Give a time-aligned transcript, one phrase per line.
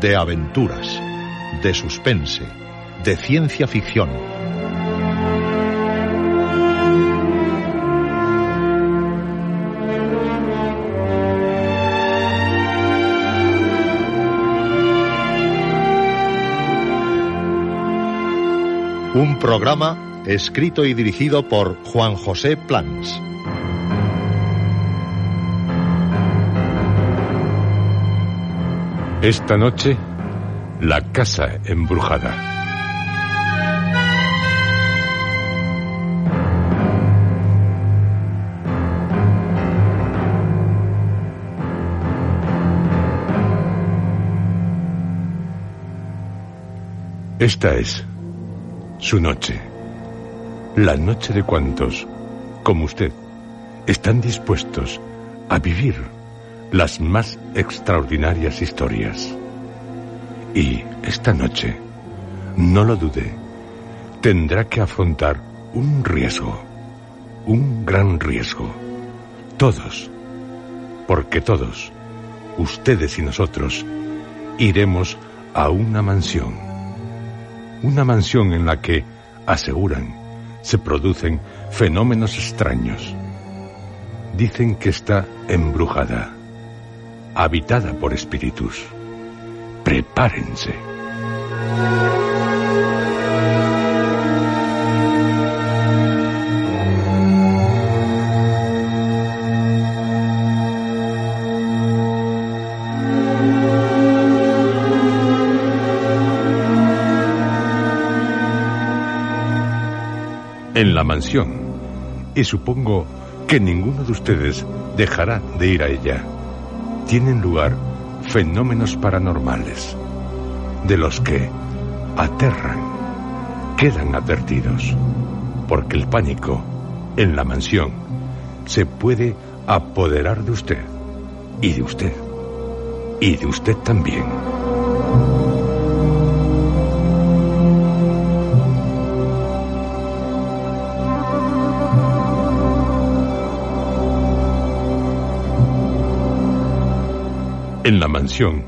[0.00, 0.98] de aventuras,
[1.62, 2.42] de suspense,
[3.04, 4.08] de ciencia ficción.
[19.14, 23.20] Un programa escrito y dirigido por Juan José Plans.
[29.22, 29.98] Esta noche,
[30.80, 32.32] la casa embrujada.
[47.38, 48.02] Esta es
[48.96, 49.60] su noche.
[50.76, 52.06] La noche de cuantos,
[52.62, 53.12] como usted,
[53.86, 54.98] están dispuestos
[55.50, 55.96] a vivir
[56.72, 59.34] las más extraordinarias historias.
[60.54, 61.76] Y esta noche,
[62.56, 63.32] no lo dude,
[64.20, 65.40] tendrá que afrontar
[65.72, 66.60] un riesgo,
[67.46, 68.70] un gran riesgo.
[69.56, 70.10] Todos,
[71.06, 71.92] porque todos,
[72.58, 73.84] ustedes y nosotros,
[74.58, 75.16] iremos
[75.54, 76.54] a una mansión.
[77.82, 79.04] Una mansión en la que,
[79.46, 80.14] aseguran,
[80.62, 81.40] se producen
[81.70, 83.14] fenómenos extraños.
[84.36, 86.34] Dicen que está embrujada
[87.42, 88.84] habitada por espíritus.
[89.82, 90.74] Prepárense.
[110.74, 111.70] En la mansión.
[112.34, 113.06] Y supongo
[113.48, 114.66] que ninguno de ustedes
[114.96, 116.22] dejará de ir a ella
[117.10, 117.76] tienen lugar
[118.28, 119.96] fenómenos paranormales,
[120.86, 121.50] de los que
[122.16, 122.78] aterran,
[123.76, 124.94] quedan advertidos,
[125.66, 126.62] porque el pánico
[127.16, 127.90] en la mansión
[128.66, 129.34] se puede
[129.66, 130.84] apoderar de usted,
[131.60, 132.12] y de usted,
[133.20, 134.22] y de usted también.
[147.90, 148.62] En la mansión,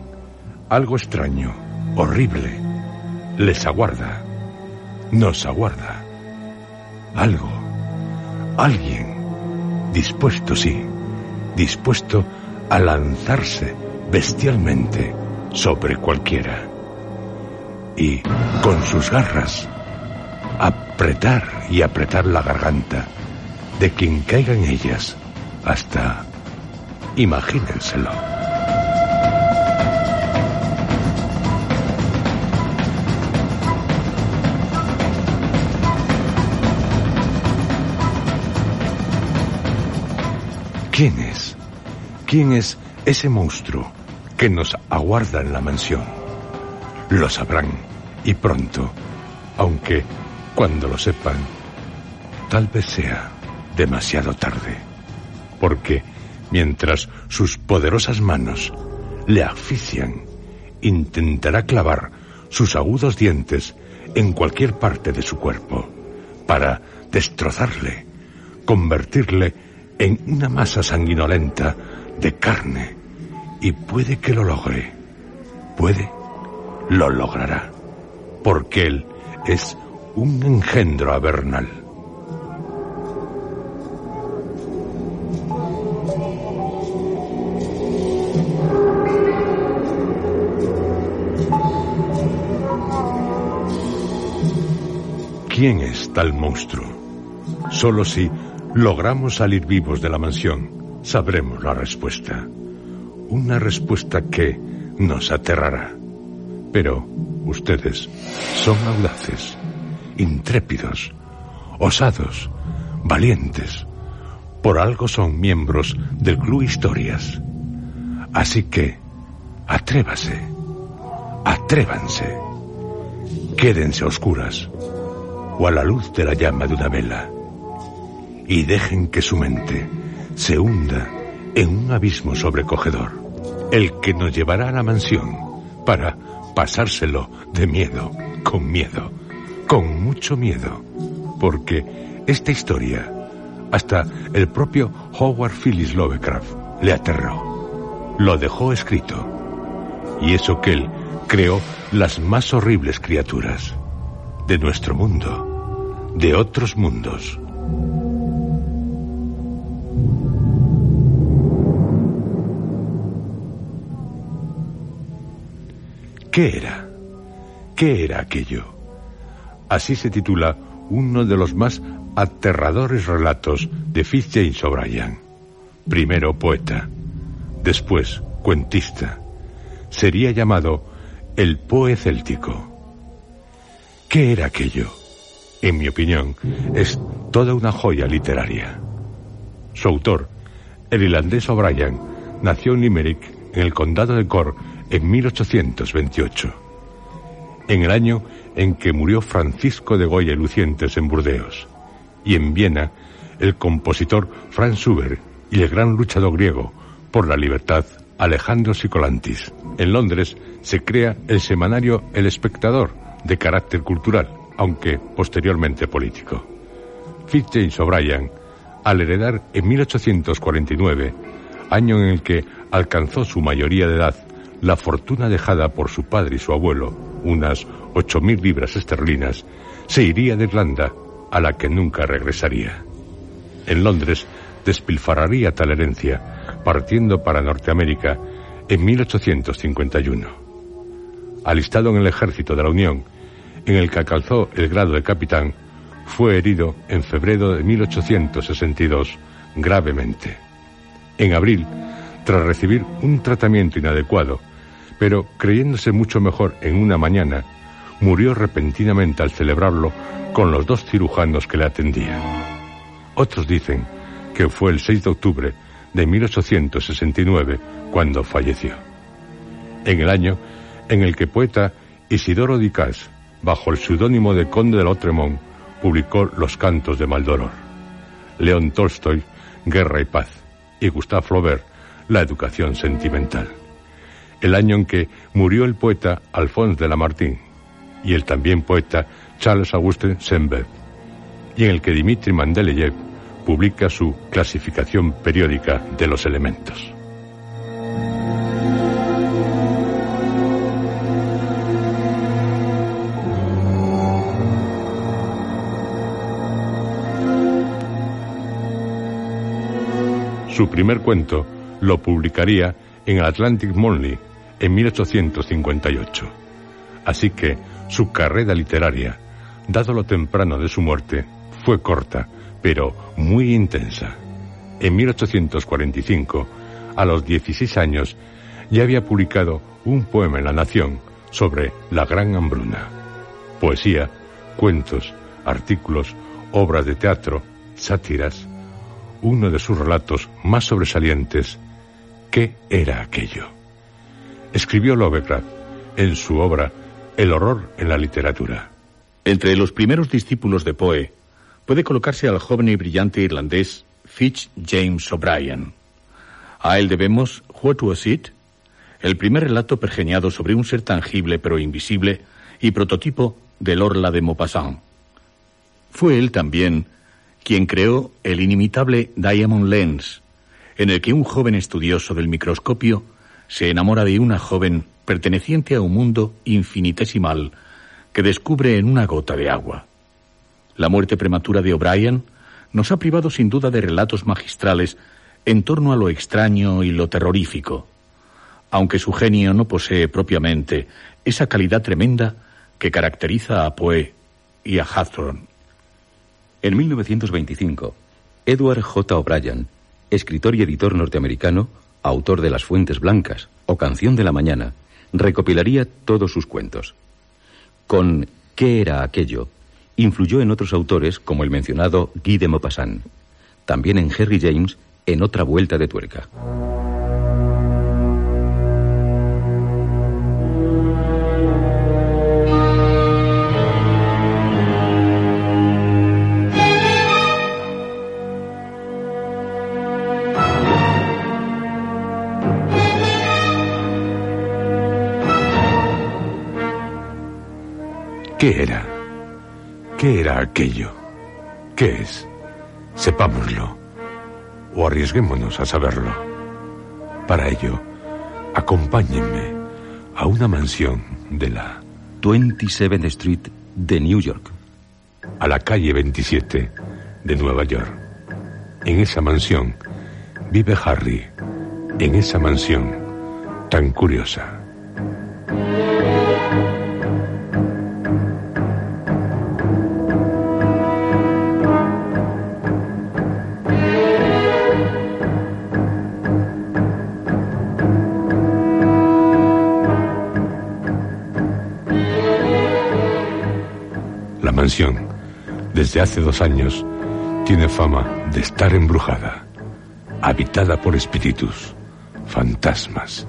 [0.69, 1.55] algo extraño,
[1.95, 2.59] horrible,
[3.39, 4.21] les aguarda,
[5.13, 6.03] nos aguarda.
[7.15, 7.49] Algo,
[8.57, 9.15] alguien,
[9.93, 10.85] dispuesto, sí,
[11.55, 12.25] dispuesto
[12.69, 13.77] a lanzarse
[14.11, 15.15] bestialmente
[15.53, 16.67] sobre cualquiera.
[17.97, 18.23] Y
[18.61, 19.69] con sus garras,
[20.59, 23.07] apretar y apretar la garganta
[23.79, 25.17] de quien caiga en ellas
[25.65, 26.25] hasta...
[27.15, 28.32] Imagínenselo.
[41.03, 41.57] ¿Quién es?
[42.27, 43.91] ¿Quién es ese monstruo
[44.37, 46.05] que nos aguarda en la mansión?
[47.11, 47.67] Lo sabrán
[48.23, 48.89] y pronto,
[49.57, 50.05] aunque
[50.55, 51.35] cuando lo sepan,
[52.49, 53.33] tal vez sea
[53.77, 54.77] demasiado tarde,
[55.59, 56.05] porque
[56.53, 58.73] mientras sus poderosas manos
[59.27, 60.23] le asfixian,
[60.83, 62.13] intentará clavar
[62.49, 63.75] sus agudos dientes
[64.15, 65.89] en cualquier parte de su cuerpo
[66.47, 66.81] para
[67.11, 68.07] destrozarle,
[68.65, 69.72] convertirle
[70.03, 71.77] en una masa sanguinolenta
[72.19, 72.97] de carne.
[73.61, 74.93] Y puede que lo logre.
[75.77, 76.11] Puede,
[76.91, 77.71] lo logrará.
[78.43, 79.07] Porque él
[79.47, 79.79] es
[80.17, 81.69] un engendro avernal.
[95.49, 96.89] ¿Quién es tal monstruo?
[97.71, 98.29] Solo si
[98.75, 102.47] logramos salir vivos de la mansión, sabremos la respuesta.
[103.29, 104.59] Una respuesta que
[104.99, 105.95] nos aterrará.
[106.73, 107.07] Pero
[107.45, 108.09] ustedes
[108.57, 109.57] son audaces,
[110.17, 111.13] intrépidos,
[111.79, 112.51] osados,
[113.05, 113.87] valientes.
[114.63, 117.41] Por algo son miembros del Club Historias.
[118.33, 118.99] Así que,
[119.67, 120.53] atrévase,
[121.45, 122.39] Atrévanse.
[123.57, 124.69] Quédense a oscuras
[125.59, 127.29] o a la luz de la llama de una vela
[128.53, 129.89] y dejen que su mente
[130.35, 131.09] se hunda
[131.55, 133.11] en un abismo sobrecogedor,
[133.73, 135.35] el que nos llevará a la mansión
[135.87, 136.19] para
[136.55, 138.11] pasárselo de miedo,
[138.43, 139.11] con miedo,
[139.67, 140.83] con mucho miedo,
[141.41, 143.11] porque esta historia
[143.71, 144.05] hasta
[144.35, 146.53] el propio Howard Phillips Lovecraft
[146.83, 149.17] le aterró, lo dejó escrito,
[150.21, 150.91] y eso que él
[151.27, 151.59] creó
[151.91, 153.75] las más horribles criaturas
[154.47, 157.39] de nuestro mundo, de otros mundos.
[166.33, 166.89] ¿Qué era?
[167.77, 168.65] ¿Qué era aquello?
[169.69, 170.57] Así se titula
[170.89, 171.83] uno de los más
[172.17, 175.19] aterradores relatos de Fitzjames O'Brien.
[175.87, 176.89] Primero poeta,
[177.63, 179.19] después cuentista.
[179.91, 180.83] Sería llamado
[181.37, 182.67] el Poe Céltico.
[184.09, 184.91] ¿Qué era aquello?
[185.61, 186.35] En mi opinión,
[186.75, 186.99] es
[187.31, 188.81] toda una joya literaria.
[189.75, 190.31] Su autor,
[190.91, 191.99] el irlandés O'Brien,
[192.41, 194.57] nació en Limerick, en el condado de Cork,
[194.93, 196.55] en 1828,
[197.69, 198.23] en el año
[198.55, 201.67] en que murió Francisco de Goya y Lucientes en Burdeos,
[202.25, 202.93] y en Viena
[203.41, 205.19] el compositor Franz Schubert
[205.51, 206.73] y el gran luchador griego
[207.11, 207.87] por la libertad
[208.19, 209.51] Alejandro Sicolantis.
[209.79, 212.91] En Londres se crea el semanario El Espectador,
[213.25, 214.29] de carácter cultural,
[214.59, 216.45] aunque posteriormente político.
[217.29, 218.31] Fitzjames O'Brien,
[218.85, 221.15] al heredar en 1849,
[221.71, 224.15] año en el que alcanzó su mayoría de edad,
[224.63, 229.45] la fortuna dejada por su padre y su abuelo, unas ocho mil libras esterlinas,
[229.87, 230.93] se iría de Irlanda,
[231.31, 232.85] a la que nunca regresaría.
[233.67, 234.25] En Londres
[234.65, 238.19] despilfarraría tal herencia, partiendo para Norteamérica
[238.69, 240.29] en 1851.
[241.45, 243.03] Alistado en el ejército de la Unión,
[243.67, 245.53] en el que alcanzó el grado de capitán,
[246.07, 249.19] fue herido en febrero de 1862
[249.57, 250.37] gravemente.
[251.19, 251.67] En abril,
[252.25, 254.41] tras recibir un tratamiento inadecuado,
[255.03, 257.43] pero creyéndose mucho mejor en una mañana,
[258.01, 259.91] murió repentinamente al celebrarlo
[260.33, 262.21] con los dos cirujanos que le atendían.
[263.17, 263.85] Otros dicen
[264.33, 265.53] que fue el 6 de octubre
[265.93, 267.59] de 1869
[267.91, 268.77] cuando falleció.
[269.85, 270.39] En el año
[270.89, 271.73] en el que poeta
[272.09, 273.11] Isidoro Dicas,
[273.43, 275.41] bajo el seudónimo de Conde de Lotremont,
[275.83, 277.51] publicó Los Cantos de Maldoror.
[278.39, 279.21] León Tolstoy,
[279.67, 280.29] Guerra y Paz,
[280.79, 281.65] y Gustave Flaubert,
[282.07, 283.62] La Educación Sentimental
[284.43, 287.39] el año en que murió el poeta Alphonse de Lamartine
[288.05, 289.07] y el también poeta
[289.39, 290.67] Charles Auguste Saint-Beuve,
[291.57, 292.93] y en el que Dmitri Mendeleev
[293.47, 296.93] publica su clasificación periódica de los elementos.
[310.49, 311.47] Su primer cuento
[311.81, 312.75] lo publicaría
[313.07, 314.19] en Atlantic Monthly
[314.63, 316.27] en 1858.
[317.05, 319.19] Así que su carrera literaria,
[319.69, 321.27] dado lo temprano de su muerte,
[321.65, 322.29] fue corta,
[322.63, 324.17] pero muy intensa.
[324.81, 326.47] En 1845,
[326.97, 328.17] a los 16 años,
[328.71, 331.01] ya había publicado un poema en La Nación
[331.31, 332.89] sobre la gran hambruna.
[333.61, 334.09] Poesía,
[334.57, 335.13] cuentos,
[335.45, 336.15] artículos,
[336.53, 337.43] obras de teatro,
[337.75, 338.47] sátiras.
[339.23, 341.59] Uno de sus relatos más sobresalientes,
[342.31, 343.62] ¿qué era aquello?
[344.53, 345.47] Escribió Lovecraft
[345.97, 346.73] en su obra
[347.17, 348.71] El horror en la literatura.
[349.25, 351.13] Entre los primeros discípulos de Poe
[351.67, 355.73] puede colocarse al joven y brillante irlandés Fitz James O'Brien.
[356.61, 358.29] A él debemos What Was It,
[359.01, 362.21] el primer relato pergeñado sobre un ser tangible pero invisible
[362.61, 364.79] y prototipo del Orla de Maupassant.
[365.91, 366.87] Fue él también
[367.45, 370.23] quien creó el inimitable Diamond Lens,
[370.77, 373.03] en el que un joven estudioso del microscopio
[373.53, 377.53] se enamora de una joven perteneciente a un mundo infinitesimal
[378.15, 379.85] que descubre en una gota de agua.
[380.79, 382.23] La muerte prematura de O'Brien
[382.73, 384.97] nos ha privado sin duda de relatos magistrales
[385.45, 387.87] en torno a lo extraño y lo terrorífico,
[388.71, 390.89] aunque su genio no posee propiamente
[391.27, 392.35] esa calidad tremenda
[392.79, 394.15] que caracteriza a Poe
[394.65, 395.43] y a Hawthorne.
[396.63, 397.95] En 1925,
[398.47, 399.15] Edward J.
[399.15, 399.69] O'Brien,
[400.09, 401.69] escritor y editor norteamericano,
[402.03, 404.73] autor de Las Fuentes Blancas o Canción de la Mañana,
[405.13, 406.95] recopilaría todos sus cuentos.
[407.87, 409.49] Con ¿Qué era aquello?
[409.97, 413.03] influyó en otros autores como el mencionado Guy de Maupassant,
[413.67, 416.29] también en Harry James en otra vuelta de tuerca.
[438.43, 438.85] ¿Qué era?
[439.97, 440.93] ¿Qué era aquello?
[441.77, 442.27] ¿Qué es?
[442.97, 443.79] Sepámoslo.
[444.75, 446.13] O arriesguémonos a saberlo.
[447.29, 447.81] Para ello,
[448.53, 449.55] acompáñenme
[450.17, 451.81] a una mansión de la
[452.21, 453.47] 27 Street
[453.77, 454.51] de New York.
[455.39, 456.69] A la calle 27
[457.23, 457.95] de Nueva York.
[458.85, 459.77] En esa mansión
[460.51, 461.25] vive Harry.
[462.01, 462.91] En esa mansión
[463.71, 464.62] tan curiosa.
[485.93, 486.87] Desde hace dos años,
[487.45, 489.45] tiene fama de estar embrujada,
[490.23, 491.75] habitada por espíritus,
[492.25, 493.27] fantasmas.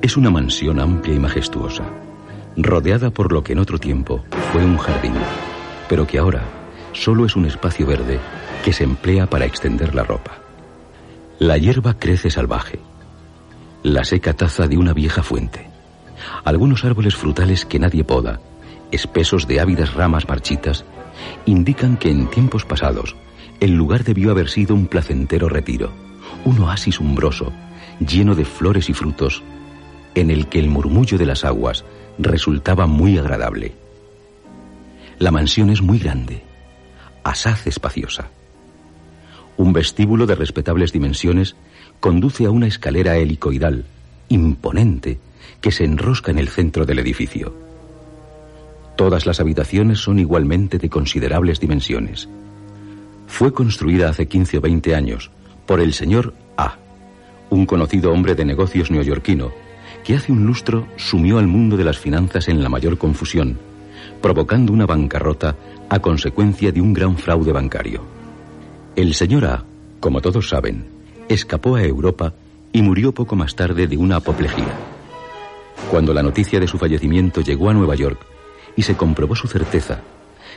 [0.00, 1.84] Es una mansión amplia y majestuosa,
[2.56, 5.12] rodeada por lo que en otro tiempo fue un jardín,
[5.86, 6.44] pero que ahora
[6.94, 8.18] solo es un espacio verde
[8.64, 10.38] que se emplea para extender la ropa.
[11.38, 12.78] La hierba crece salvaje,
[13.82, 15.68] la seca taza de una vieja fuente,
[16.42, 18.40] algunos árboles frutales que nadie poda,
[18.90, 20.86] espesos de ávidas ramas marchitas,
[21.46, 23.16] indican que en tiempos pasados
[23.60, 25.90] el lugar debió haber sido un placentero retiro,
[26.44, 27.52] un oasis umbroso,
[28.00, 29.42] lleno de flores y frutos,
[30.14, 31.84] en el que el murmullo de las aguas
[32.18, 33.74] resultaba muy agradable.
[35.18, 36.42] La mansión es muy grande,
[37.22, 38.28] asaz espaciosa.
[39.56, 41.56] Un vestíbulo de respetables dimensiones
[42.00, 43.84] conduce a una escalera helicoidal,
[44.28, 45.18] imponente,
[45.60, 47.63] que se enrosca en el centro del edificio.
[48.96, 52.28] Todas las habitaciones son igualmente de considerables dimensiones.
[53.26, 55.30] Fue construida hace 15 o 20 años
[55.66, 56.76] por el señor A,
[57.50, 59.52] un conocido hombre de negocios neoyorquino,
[60.04, 63.58] que hace un lustro sumió al mundo de las finanzas en la mayor confusión,
[64.20, 65.56] provocando una bancarrota
[65.88, 68.02] a consecuencia de un gran fraude bancario.
[68.94, 69.64] El señor A,
[69.98, 70.84] como todos saben,
[71.28, 72.34] escapó a Europa
[72.72, 74.72] y murió poco más tarde de una apoplejía.
[75.90, 78.33] Cuando la noticia de su fallecimiento llegó a Nueva York,
[78.76, 80.00] y se comprobó su certeza.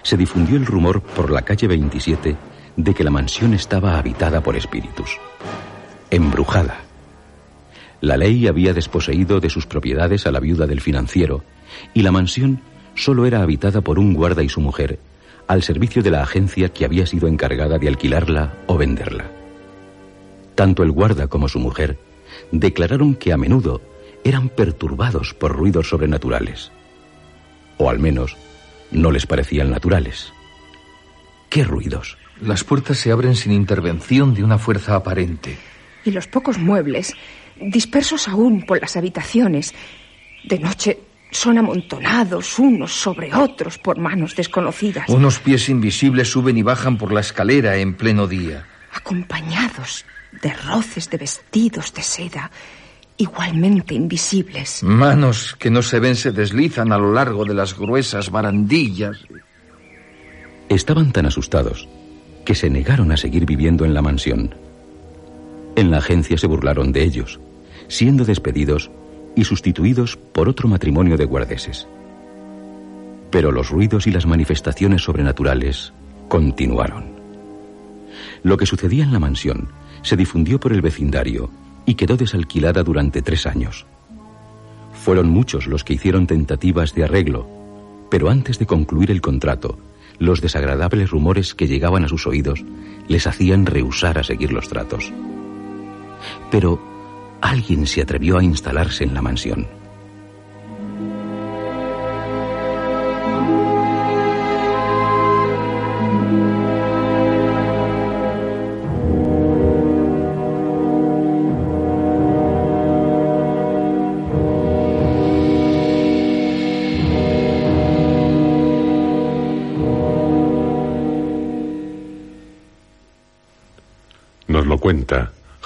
[0.03, 2.36] Se difundió el rumor por la calle 27
[2.75, 5.17] de que la mansión estaba habitada por espíritus.
[6.09, 6.81] Embrujada.
[8.00, 11.43] La ley había desposeído de sus propiedades a la viuda del financiero
[11.93, 12.62] y la mansión
[12.95, 15.00] solo era habitada por un guarda y su mujer,
[15.47, 19.25] al servicio de la agencia que había sido encargada de alquilarla o venderla.
[20.55, 21.97] Tanto el guarda como su mujer
[22.51, 23.81] declararon que a menudo
[24.24, 26.71] eran perturbados por ruidos sobrenaturales
[27.77, 28.38] o al menos
[28.91, 30.34] no les parecían naturales.
[31.50, 32.17] ¿Qué ruidos?
[32.41, 35.57] Las puertas se abren sin intervención de una fuerza aparente.
[36.05, 37.13] Y los pocos muebles,
[37.60, 39.74] dispersos aún por las habitaciones,
[40.43, 41.00] de noche
[41.31, 45.10] son amontonados unos sobre otros por manos desconocidas.
[45.10, 48.65] Unos pies invisibles suben y bajan por la escalera en pleno día.
[48.93, 50.05] Acompañados
[50.41, 52.51] de roces de vestidos de seda
[53.17, 54.83] igualmente invisibles.
[54.83, 59.17] Manos que no se ven se deslizan a lo largo de las gruesas barandillas.
[60.69, 61.88] Estaban tan asustados
[62.45, 64.55] que se negaron a seguir viviendo en la mansión.
[65.75, 67.39] En la agencia se burlaron de ellos,
[67.88, 68.89] siendo despedidos
[69.36, 71.88] y sustituidos por otro matrimonio de guardeses.
[73.31, 75.93] Pero los ruidos y las manifestaciones sobrenaturales
[76.29, 77.17] continuaron.
[78.43, 79.69] Lo que sucedía en la mansión
[80.01, 81.50] se difundió por el vecindario
[81.88, 83.88] y quedó desalquilada durante tres años.
[84.94, 87.48] Fueron muchos los que hicieron tentativas de arreglo,
[88.12, 89.79] pero antes de concluir el contrato,
[90.20, 92.63] los desagradables rumores que llegaban a sus oídos
[93.08, 95.13] les hacían rehusar a seguir los tratos.
[96.51, 96.79] Pero
[97.41, 99.67] alguien se atrevió a instalarse en la mansión.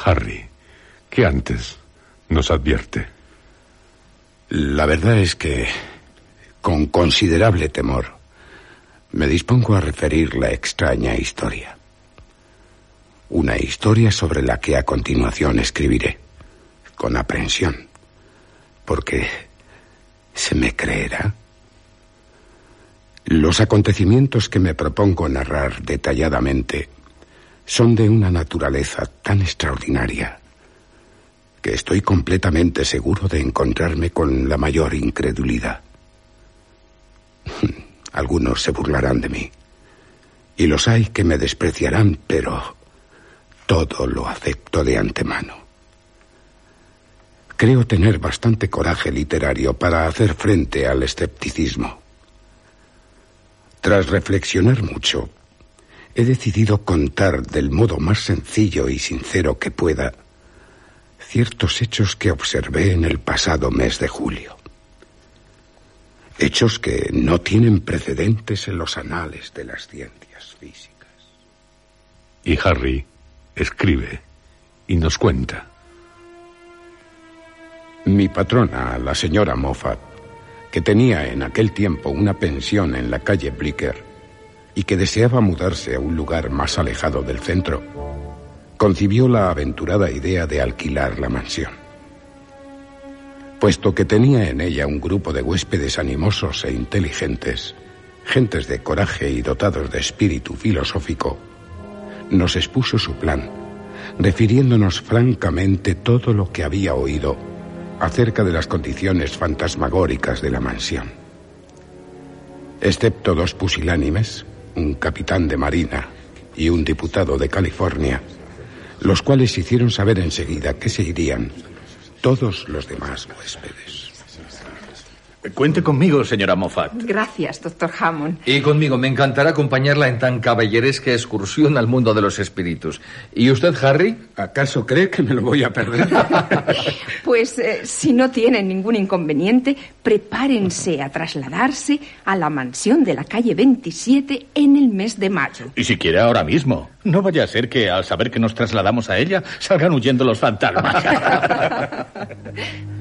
[0.03, 0.45] Harry,
[1.09, 1.77] que antes
[2.29, 3.07] nos advierte.
[4.49, 5.67] La verdad es que,
[6.61, 8.05] con considerable temor,
[9.11, 11.77] me dispongo a referir la extraña historia.
[13.29, 16.17] Una historia sobre la que a continuación escribiré,
[16.95, 17.87] con aprensión,
[18.85, 19.27] porque
[20.33, 21.33] se me creerá.
[23.25, 26.89] Los acontecimientos que me propongo narrar detalladamente
[27.71, 30.37] son de una naturaleza tan extraordinaria
[31.61, 35.79] que estoy completamente seguro de encontrarme con la mayor incredulidad.
[38.11, 39.51] Algunos se burlarán de mí.
[40.57, 42.75] Y los hay que me despreciarán, pero
[43.65, 45.55] todo lo acepto de antemano.
[47.55, 52.01] Creo tener bastante coraje literario para hacer frente al escepticismo.
[53.79, 55.29] Tras reflexionar mucho,
[56.15, 60.13] he decidido contar del modo más sencillo y sincero que pueda
[61.19, 64.57] ciertos hechos que observé en el pasado mes de julio.
[66.37, 71.07] Hechos que no tienen precedentes en los anales de las ciencias físicas.
[72.43, 73.05] Y Harry
[73.55, 74.21] escribe
[74.87, 75.67] y nos cuenta.
[78.05, 79.99] Mi patrona, la señora Moffat,
[80.71, 84.10] que tenía en aquel tiempo una pensión en la calle Blicker
[84.75, 87.81] y que deseaba mudarse a un lugar más alejado del centro,
[88.77, 91.71] concibió la aventurada idea de alquilar la mansión.
[93.59, 97.75] Puesto que tenía en ella un grupo de huéspedes animosos e inteligentes,
[98.25, 101.37] gentes de coraje y dotados de espíritu filosófico,
[102.31, 103.51] nos expuso su plan,
[104.17, 107.37] refiriéndonos francamente todo lo que había oído
[107.99, 111.11] acerca de las condiciones fantasmagóricas de la mansión.
[112.81, 114.43] Excepto dos pusilánimes,
[114.75, 116.07] un capitán de marina
[116.55, 118.21] y un diputado de California,
[119.01, 121.51] los cuales hicieron saber enseguida que se irían
[122.21, 124.00] todos los demás huéspedes.
[125.55, 126.93] Cuente conmigo, señora Moffat.
[127.03, 128.37] Gracias, doctor Hammond.
[128.45, 133.01] Y conmigo, me encantará acompañarla en tan caballeresca excursión al mundo de los espíritus.
[133.33, 134.15] ¿Y usted, Harry?
[134.35, 136.07] ¿Acaso cree que me lo voy a perder?
[137.23, 143.23] pues eh, si no tienen ningún inconveniente, prepárense a trasladarse a la mansión de la
[143.23, 145.65] calle 27 en el mes de mayo.
[145.75, 146.91] Y si quiere ahora mismo.
[147.03, 150.37] No vaya a ser que al saber que nos trasladamos a ella salgan huyendo los
[150.37, 151.03] fantasmas.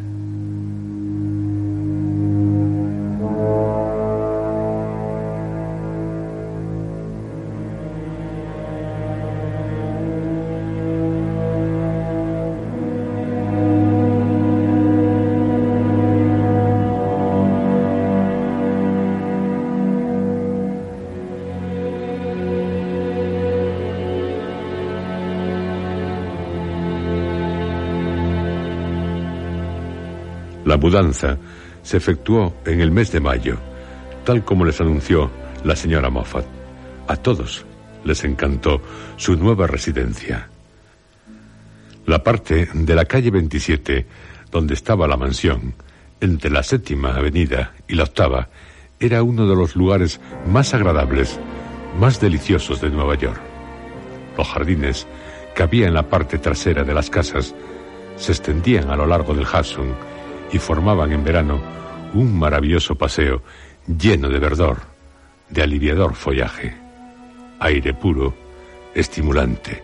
[31.83, 33.59] se efectuó en el mes de mayo,
[34.25, 35.31] tal como les anunció
[35.65, 36.45] la señora Moffat.
[37.09, 37.65] A todos
[38.05, 38.81] les encantó
[39.17, 40.49] su nueva residencia.
[42.07, 44.07] La parte de la calle 27,
[44.51, 45.75] donde estaba la mansión,
[46.21, 48.49] entre la séptima avenida y la octava,
[48.99, 51.39] era uno de los lugares más agradables,
[51.99, 53.41] más deliciosos de Nueva York.
[54.37, 55.07] Los jardines
[55.55, 57.55] que había en la parte trasera de las casas
[58.17, 60.10] se extendían a lo largo del Hudson
[60.53, 61.61] y formaban en verano
[62.15, 63.43] un maravilloso paseo
[63.87, 64.79] lleno de verdor,
[65.49, 66.75] de aliviador follaje,
[67.61, 68.35] aire puro,
[68.95, 69.83] estimulante.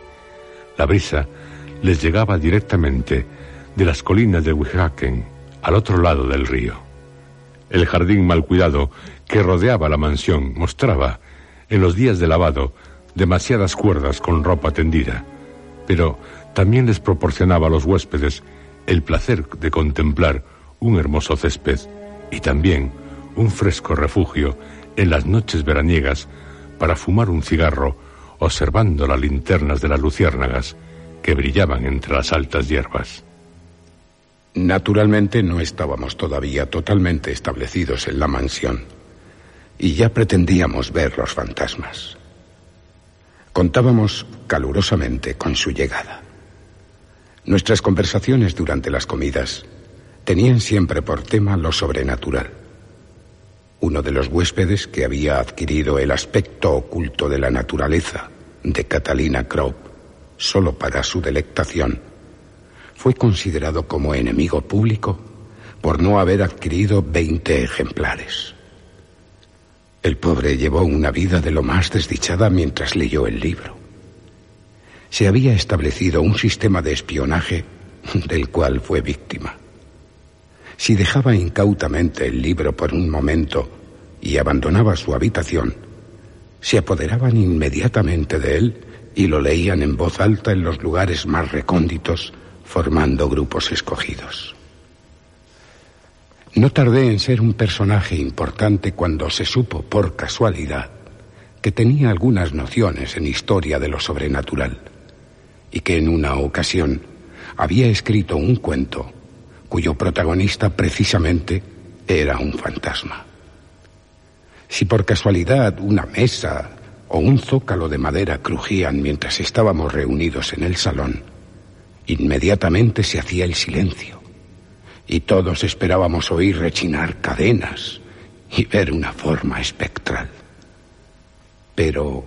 [0.77, 1.27] La brisa
[1.83, 3.27] les llegaba directamente
[3.75, 5.25] de las colinas de Wishaken,
[5.63, 6.75] al otro lado del río.
[7.71, 8.91] El jardín mal cuidado
[9.27, 11.21] que rodeaba la mansión mostraba,
[11.69, 12.73] en los días de lavado,
[13.15, 15.25] demasiadas cuerdas con ropa tendida,
[15.87, 16.19] pero
[16.55, 18.43] también les proporcionaba a los huéspedes
[18.87, 20.45] el placer de contemplar
[20.81, 21.81] un hermoso césped
[22.31, 22.93] y también
[23.35, 24.57] un fresco refugio
[24.97, 26.29] en las noches veraniegas
[26.79, 27.97] para fumar un cigarro
[28.39, 30.77] observando las linternas de las luciérnagas
[31.23, 33.25] que brillaban entre las altas hierbas.
[34.55, 38.85] Naturalmente no estábamos todavía totalmente establecidos en la mansión
[39.79, 42.17] y ya pretendíamos ver los fantasmas.
[43.53, 46.23] Contábamos calurosamente con su llegada.
[47.45, 49.65] Nuestras conversaciones durante las comidas
[50.27, 52.51] tenían siempre por tema lo sobrenatural.
[53.79, 58.29] Uno de los huéspedes que había adquirido el aspecto oculto de la naturaleza
[58.65, 59.77] de Catalina Kropp
[60.37, 62.01] solo para su delectación,
[62.97, 65.17] fue considerado como enemigo público
[65.81, 68.53] por no haber adquirido veinte ejemplares.
[70.03, 73.77] El pobre llevó una vida de lo más desdichada mientras leyó el libro.
[75.09, 77.65] Se había establecido un sistema de espionaje
[78.27, 79.57] del cual fue víctima.
[80.77, 83.69] Si dejaba incautamente el libro por un momento
[84.21, 85.75] y abandonaba su habitación,
[86.61, 88.81] se apoderaban inmediatamente de él
[89.15, 92.33] y lo leían en voz alta en los lugares más recónditos,
[92.65, 94.55] formando grupos escogidos.
[96.55, 100.91] No tardé en ser un personaje importante cuando se supo por casualidad
[101.63, 104.81] que tenía algunas nociones en historia de lo sobrenatural
[105.71, 107.03] y que en una ocasión
[107.57, 109.13] había escrito un cuento
[109.77, 111.63] cuyo protagonista precisamente
[112.09, 113.27] era un fantasma.
[114.71, 116.71] Si por casualidad una mesa
[117.09, 121.23] o un zócalo de madera crujían mientras estábamos reunidos en el salón,
[122.07, 124.23] inmediatamente se hacía el silencio
[125.07, 128.01] y todos esperábamos oír rechinar cadenas
[128.57, 130.31] y ver una forma espectral.
[131.75, 132.25] Pero...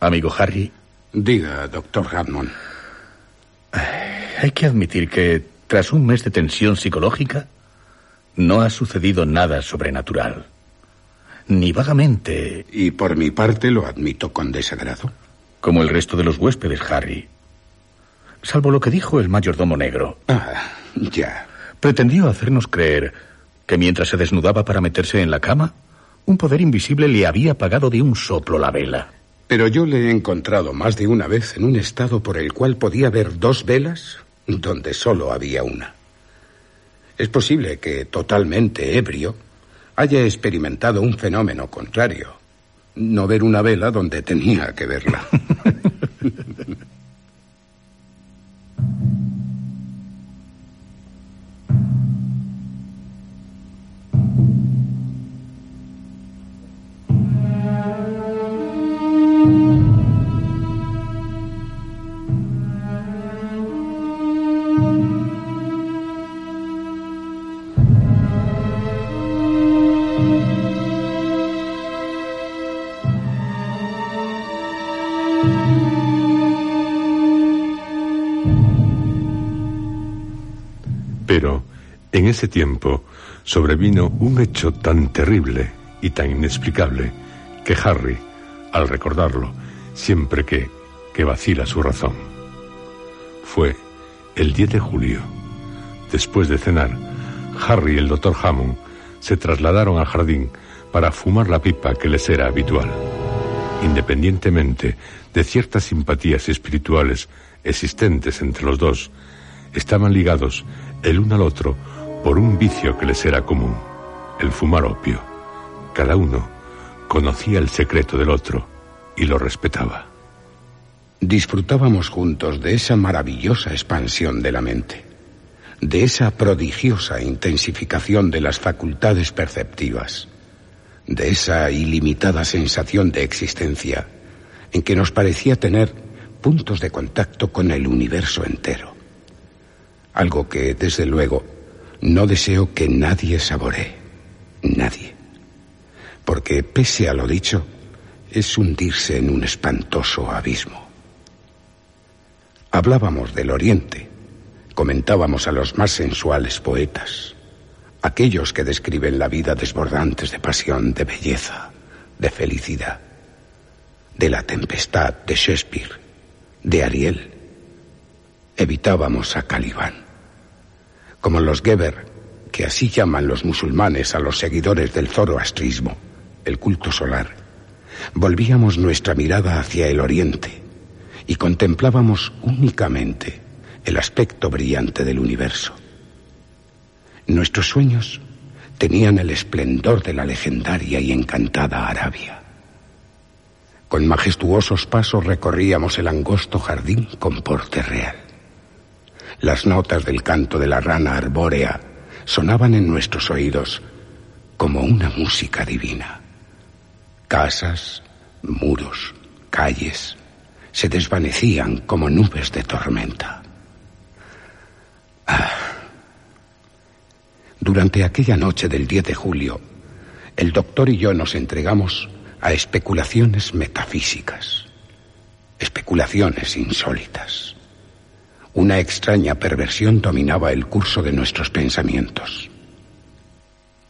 [0.00, 0.72] Amigo Harry.
[1.12, 2.50] Diga, doctor Hammond.
[4.38, 7.46] Hay que admitir que, tras un mes de tensión psicológica,
[8.36, 10.46] no ha sucedido nada sobrenatural.
[11.48, 12.66] Ni vagamente.
[12.70, 15.10] Y por mi parte lo admito con desagrado.
[15.60, 17.28] Como el resto de los huéspedes, Harry.
[18.42, 20.18] Salvo lo que dijo el mayordomo negro.
[20.28, 21.46] Ah, ya.
[21.80, 23.14] Pretendió hacernos creer
[23.66, 25.74] que mientras se desnudaba para meterse en la cama,
[26.26, 29.12] un poder invisible le había apagado de un soplo la vela.
[29.48, 32.76] Pero yo le he encontrado más de una vez en un estado por el cual
[32.76, 35.94] podía ver dos velas donde solo había una.
[37.18, 39.34] Es posible que, totalmente ebrio,
[39.96, 42.34] haya experimentado un fenómeno contrario.
[42.96, 45.26] No ver una vela donde tenía que verla.
[82.36, 83.02] ese tiempo
[83.44, 85.72] sobrevino un hecho tan terrible
[86.02, 87.10] y tan inexplicable
[87.64, 88.18] que Harry,
[88.72, 89.50] al recordarlo,
[89.94, 90.68] siempre que,
[91.14, 92.12] que vacila su razón.
[93.42, 93.74] Fue
[94.34, 95.20] el 10 de julio.
[96.12, 96.90] Después de cenar,
[97.66, 98.76] Harry y el doctor Hammond
[99.20, 100.50] se trasladaron al jardín
[100.92, 102.92] para fumar la pipa que les era habitual.
[103.82, 104.94] Independientemente
[105.32, 107.30] de ciertas simpatías espirituales
[107.64, 109.10] existentes entre los dos,
[109.72, 110.66] estaban ligados
[111.02, 111.76] el uno al otro
[112.26, 113.76] por un vicio que les era común,
[114.40, 115.20] el fumar opio.
[115.94, 116.48] Cada uno
[117.06, 118.66] conocía el secreto del otro
[119.16, 120.06] y lo respetaba.
[121.20, 125.04] Disfrutábamos juntos de esa maravillosa expansión de la mente,
[125.80, 130.26] de esa prodigiosa intensificación de las facultades perceptivas,
[131.06, 134.08] de esa ilimitada sensación de existencia
[134.72, 135.94] en que nos parecía tener
[136.40, 138.96] puntos de contacto con el universo entero.
[140.12, 141.54] Algo que, desde luego,
[142.00, 143.94] no deseo que nadie saboree.
[144.62, 145.14] Nadie.
[146.24, 147.64] Porque, pese a lo dicho,
[148.30, 150.86] es hundirse en un espantoso abismo.
[152.70, 154.08] Hablábamos del Oriente,
[154.74, 157.34] comentábamos a los más sensuales poetas,
[158.02, 161.70] aquellos que describen la vida desbordantes de pasión, de belleza,
[162.18, 163.00] de felicidad,
[164.18, 165.92] de la tempestad de Shakespeare,
[166.62, 167.30] de Ariel.
[168.56, 170.05] Evitábamos a Calibán,
[171.26, 172.06] como los Geber,
[172.52, 175.96] que así llaman los musulmanes a los seguidores del zoroastrismo,
[176.44, 177.34] el culto solar.
[178.14, 180.62] Volvíamos nuestra mirada hacia el oriente
[181.26, 183.40] y contemplábamos únicamente
[183.84, 185.74] el aspecto brillante del universo.
[187.26, 188.20] Nuestros sueños
[188.78, 192.40] tenían el esplendor de la legendaria y encantada Arabia.
[193.88, 198.25] Con majestuosos pasos recorríamos el angosto jardín con porte real.
[199.40, 201.80] Las notas del canto de la rana arbórea
[202.24, 203.82] sonaban en nuestros oídos
[204.56, 206.20] como una música divina.
[207.28, 208.02] Casas,
[208.42, 209.14] muros,
[209.50, 210.16] calles
[210.72, 213.42] se desvanecían como nubes de tormenta.
[215.26, 215.50] Ah.
[217.58, 219.60] Durante aquella noche del 10 de julio,
[220.36, 222.08] el doctor y yo nos entregamos
[222.40, 224.66] a especulaciones metafísicas,
[225.58, 227.55] especulaciones insólitas.
[228.56, 232.48] Una extraña perversión dominaba el curso de nuestros pensamientos.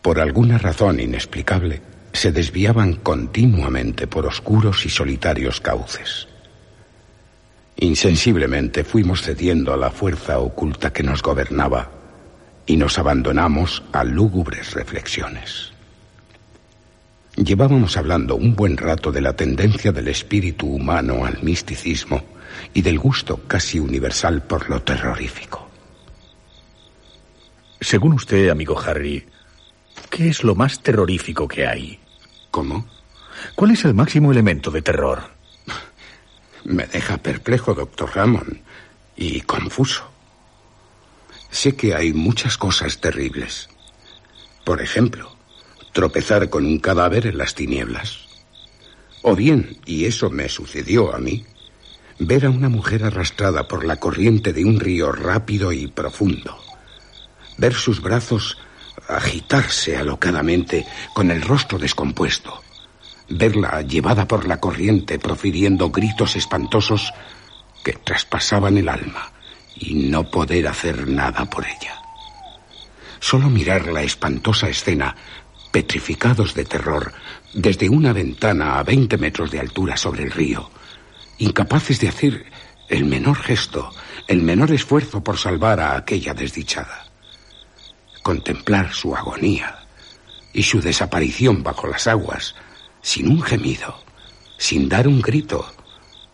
[0.02, 1.80] Por alguna razón inexplicable,
[2.12, 6.26] se desviaban continuamente por oscuros y solitarios cauces.
[7.76, 11.92] Insensiblemente fuimos cediendo a la fuerza oculta que nos gobernaba
[12.66, 15.70] y nos abandonamos a lúgubres reflexiones.
[17.36, 22.35] Llevábamos hablando un buen rato de la tendencia del espíritu humano al misticismo
[22.74, 25.68] y del gusto casi universal por lo terrorífico.
[27.80, 29.26] Según usted, amigo Harry,
[30.10, 32.00] ¿qué es lo más terrorífico que hay?
[32.50, 32.86] ¿Cómo?
[33.54, 35.30] ¿Cuál es el máximo elemento de terror?
[36.64, 38.62] Me deja perplejo, doctor Ramón,
[39.16, 40.10] y confuso.
[41.50, 43.68] Sé que hay muchas cosas terribles.
[44.64, 45.36] Por ejemplo,
[45.92, 48.26] tropezar con un cadáver en las tinieblas.
[49.22, 51.44] O bien, y eso me sucedió a mí,
[52.18, 56.58] ver a una mujer arrastrada por la corriente de un río rápido y profundo.
[57.58, 58.58] Ver sus brazos
[59.08, 62.62] agitarse alocadamente con el rostro descompuesto.
[63.28, 67.12] Verla llevada por la corriente profiriendo gritos espantosos
[67.84, 69.32] que traspasaban el alma
[69.74, 72.00] y no poder hacer nada por ella.
[73.20, 75.16] Solo mirar la espantosa escena,
[75.70, 77.12] petrificados de terror,
[77.52, 80.70] desde una ventana a 20 metros de altura sobre el río,
[81.38, 82.46] incapaces de hacer
[82.88, 83.90] el menor gesto,
[84.28, 87.06] el menor esfuerzo por salvar a aquella desdichada.
[88.22, 89.78] Contemplar su agonía
[90.52, 92.54] y su desaparición bajo las aguas,
[93.02, 94.02] sin un gemido,
[94.58, 95.70] sin dar un grito,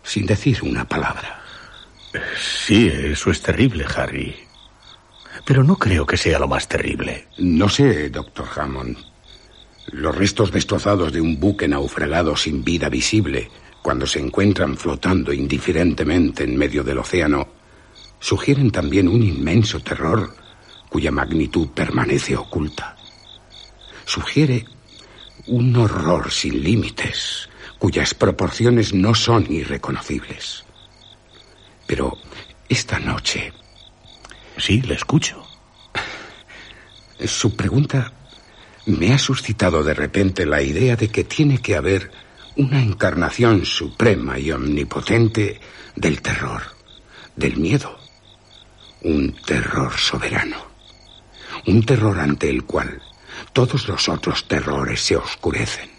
[0.03, 1.43] sin decir una palabra.
[2.67, 4.37] Sí, eso es terrible, Harry.
[5.45, 7.27] Pero no creo que sea lo más terrible.
[7.39, 8.97] No sé, doctor Hammond.
[9.87, 13.51] Los restos destrozados de un buque naufragado sin vida visible,
[13.83, 17.49] cuando se encuentran flotando indiferentemente en medio del océano,
[18.21, 20.35] sugieren también un inmenso terror
[20.89, 22.97] cuya magnitud permanece oculta.
[24.05, 24.65] Sugiere
[25.47, 30.65] un horror sin límites, cuyas proporciones no son irreconocibles.
[31.87, 32.17] Pero
[32.69, 33.53] esta noche...
[34.59, 35.43] Sí, le escucho.
[37.25, 38.13] Su pregunta
[38.87, 42.11] me ha suscitado de repente la idea de que tiene que haber
[42.57, 45.61] una encarnación suprema y omnipotente
[45.97, 46.63] del terror,
[47.37, 47.99] del miedo.
[49.03, 50.57] Un terror soberano.
[51.67, 53.03] Un terror ante el cual
[53.53, 55.91] todos los otros terrores se oscurecen.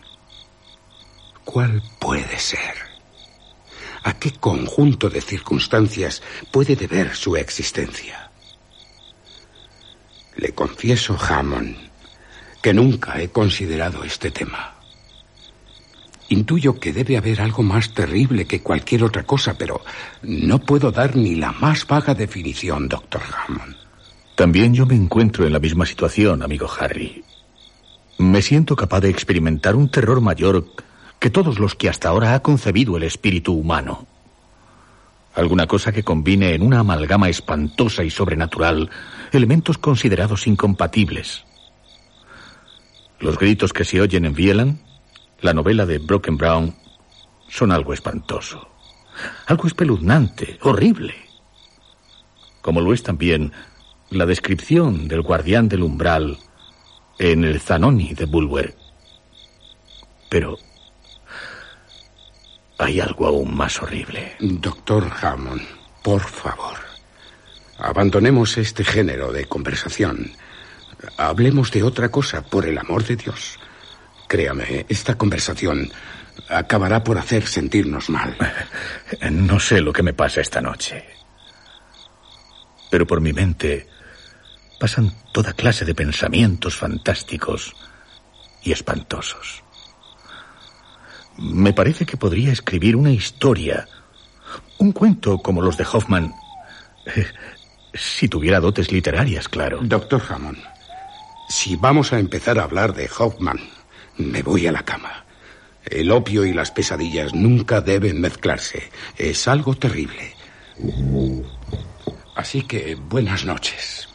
[1.44, 2.76] ¿Cuál puede ser?
[4.04, 8.32] ¿A qué conjunto de circunstancias puede deber su existencia?
[10.36, 11.78] Le confieso, Hammond,
[12.62, 14.83] que nunca he considerado este tema.
[16.34, 19.82] Intuyo que debe haber algo más terrible que cualquier otra cosa, pero
[20.24, 23.76] no puedo dar ni la más vaga definición, doctor Hammond.
[24.34, 27.24] También yo me encuentro en la misma situación, amigo Harry.
[28.17, 30.65] Me siento capaz de experimentar un terror mayor
[31.19, 34.08] que todos los que hasta ahora ha concebido el espíritu humano.
[35.36, 38.89] Alguna cosa que combine en una amalgama espantosa y sobrenatural
[39.32, 41.46] elementos considerados incompatibles.
[43.19, 44.34] Los gritos que se oyen en
[45.43, 46.73] la novela de Broken Brown,
[47.49, 48.65] son algo espantoso,
[49.45, 51.13] algo espeluznante, horrible.
[52.62, 53.51] Como lo es también
[54.10, 56.38] la descripción del guardián del umbral
[57.19, 58.73] en el Zanoni de Bulwer.
[60.29, 60.58] Pero
[62.77, 64.38] hay algo aún más horrible.
[64.39, 65.62] Doctor Hammond,
[66.01, 66.77] por favor,
[67.79, 70.32] abandonemos este género de conversación.
[71.17, 73.60] Hablemos de otra cosa, por el amor de Dios.
[74.28, 75.92] Créame, esta conversación
[76.50, 78.36] acabará por hacer sentirnos mal.
[79.32, 81.06] No sé lo que me pasa esta noche.
[82.90, 83.88] Pero por mi mente
[84.80, 87.74] pasan toda clase de pensamientos fantásticos
[88.64, 89.64] y espantosos.
[91.38, 93.88] Me parece que podría escribir una historia,
[94.78, 96.34] un cuento como los de Hoffman,
[97.94, 99.80] si tuviera dotes literarias, claro.
[99.82, 100.60] Doctor Hammond,
[101.50, 103.60] si vamos a empezar a hablar de Hoffman,
[104.17, 105.26] me voy a la cama.
[105.86, 108.89] El opio y las pesadillas nunca deben mezclarse.
[109.17, 110.34] Es algo terrible.
[112.36, 114.10] Así que buenas noches.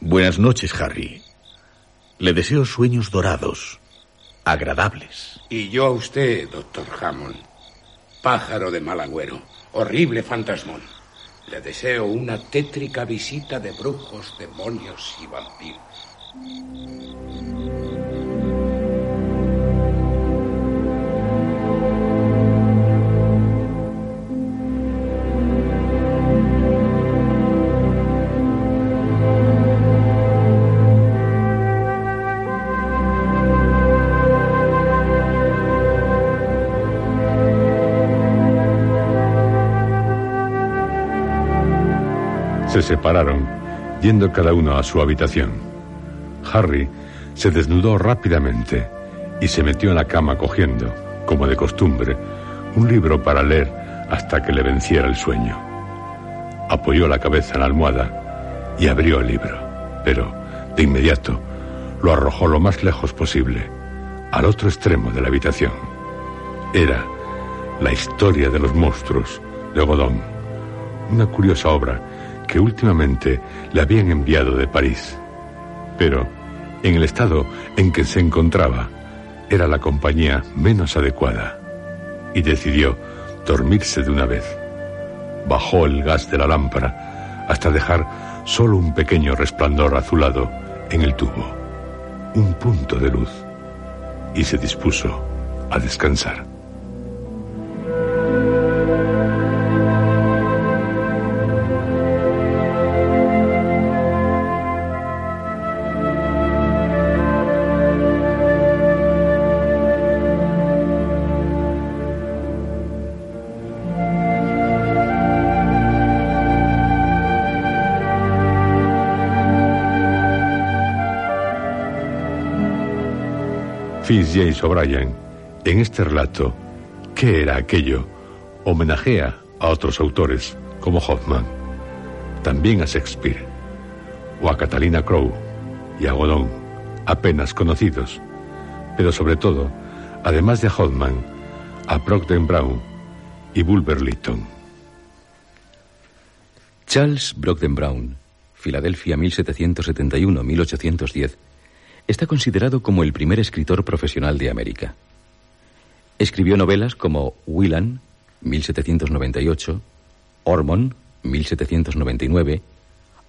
[0.00, 1.22] Buenas noches, Harry.
[2.18, 3.80] Le deseo sueños dorados,
[4.44, 5.40] agradables.
[5.48, 7.36] Y yo a usted, doctor Hammond.
[8.22, 9.40] Pájaro de mal agüero,
[9.72, 10.82] horrible fantasmón.
[11.48, 15.78] Le deseo una tétrica visita de brujos, demonios y vampiros.
[42.68, 43.48] Se separaron,
[44.02, 45.52] yendo cada uno a su habitación.
[46.52, 46.88] Harry
[47.34, 48.88] se desnudó rápidamente
[49.40, 50.94] y se metió en la cama cogiendo,
[51.26, 52.16] como de costumbre,
[52.76, 53.72] un libro para leer
[54.10, 55.58] hasta que le venciera el sueño.
[56.68, 59.58] Apoyó la cabeza en la almohada y abrió el libro,
[60.04, 60.32] pero
[60.76, 61.40] de inmediato
[62.02, 63.66] lo arrojó lo más lejos posible,
[64.30, 65.72] al otro extremo de la habitación.
[66.74, 67.04] Era
[67.80, 69.40] La historia de los monstruos
[69.74, 70.20] de Godón,
[71.10, 72.00] una curiosa obra
[72.48, 73.40] que últimamente
[73.72, 75.16] le habían enviado de París.
[75.96, 76.26] Pero
[76.82, 78.88] en el estado en que se encontraba,
[79.50, 81.58] era la compañía menos adecuada
[82.34, 82.98] y decidió
[83.46, 84.44] dormirse de una vez.
[85.48, 88.06] Bajó el gas de la lámpara hasta dejar
[88.44, 90.50] solo un pequeño resplandor azulado
[90.90, 91.54] en el tubo,
[92.34, 93.30] un punto de luz,
[94.34, 95.24] y se dispuso
[95.70, 96.57] a descansar.
[124.62, 125.14] O'Brien,
[125.64, 126.54] en este relato,
[127.14, 128.06] ¿qué era aquello?
[128.64, 131.44] Homenajea a otros autores como Hoffman,
[132.42, 133.44] también a Shakespeare,
[134.40, 135.34] o a Catalina Crowe
[136.00, 136.48] y a Godon,
[137.06, 138.20] apenas conocidos,
[138.96, 139.70] pero sobre todo,
[140.24, 141.14] además de Hoffman,
[141.86, 142.80] a Procter Brown
[143.54, 144.46] y Bulwer Lytton.
[146.86, 148.16] Charles Brockden Brown,
[148.54, 151.36] Filadelfia 1771-1810,
[152.08, 154.94] está considerado como el primer escritor profesional de América.
[156.18, 158.00] Escribió novelas como Willan,
[158.40, 159.80] 1798,
[160.44, 162.62] Ormond, 1799,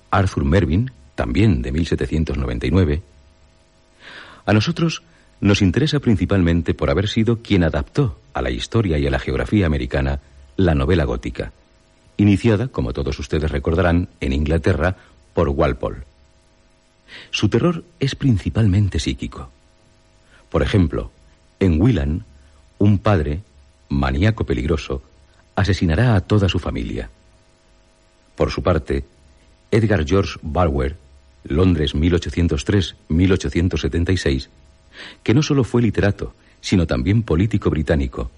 [0.10, 3.02] Arthur Mervyn, también de 1799.
[4.46, 5.04] A nosotros
[5.42, 9.66] nos interesa principalmente por haber sido quien adaptó a la historia y a la geografía
[9.66, 10.22] americana
[10.56, 11.52] la novela gótica,
[12.18, 14.96] iniciada, como todos ustedes recordarán, en Inglaterra
[15.34, 16.09] por Walpole.
[17.32, 19.50] Su terror es principalmente psíquico.
[20.50, 21.12] Por ejemplo,
[21.60, 22.24] en Willan,
[22.78, 23.42] un padre,
[23.90, 25.02] maníaco peligroso,
[25.56, 27.10] asesinará a toda su familia.
[28.36, 29.06] Por su parte,
[29.72, 30.96] Edgar George Bulwer,
[31.44, 34.50] Londres 1803-1876,
[35.24, 38.32] que no solo fue literato, sino también político británico,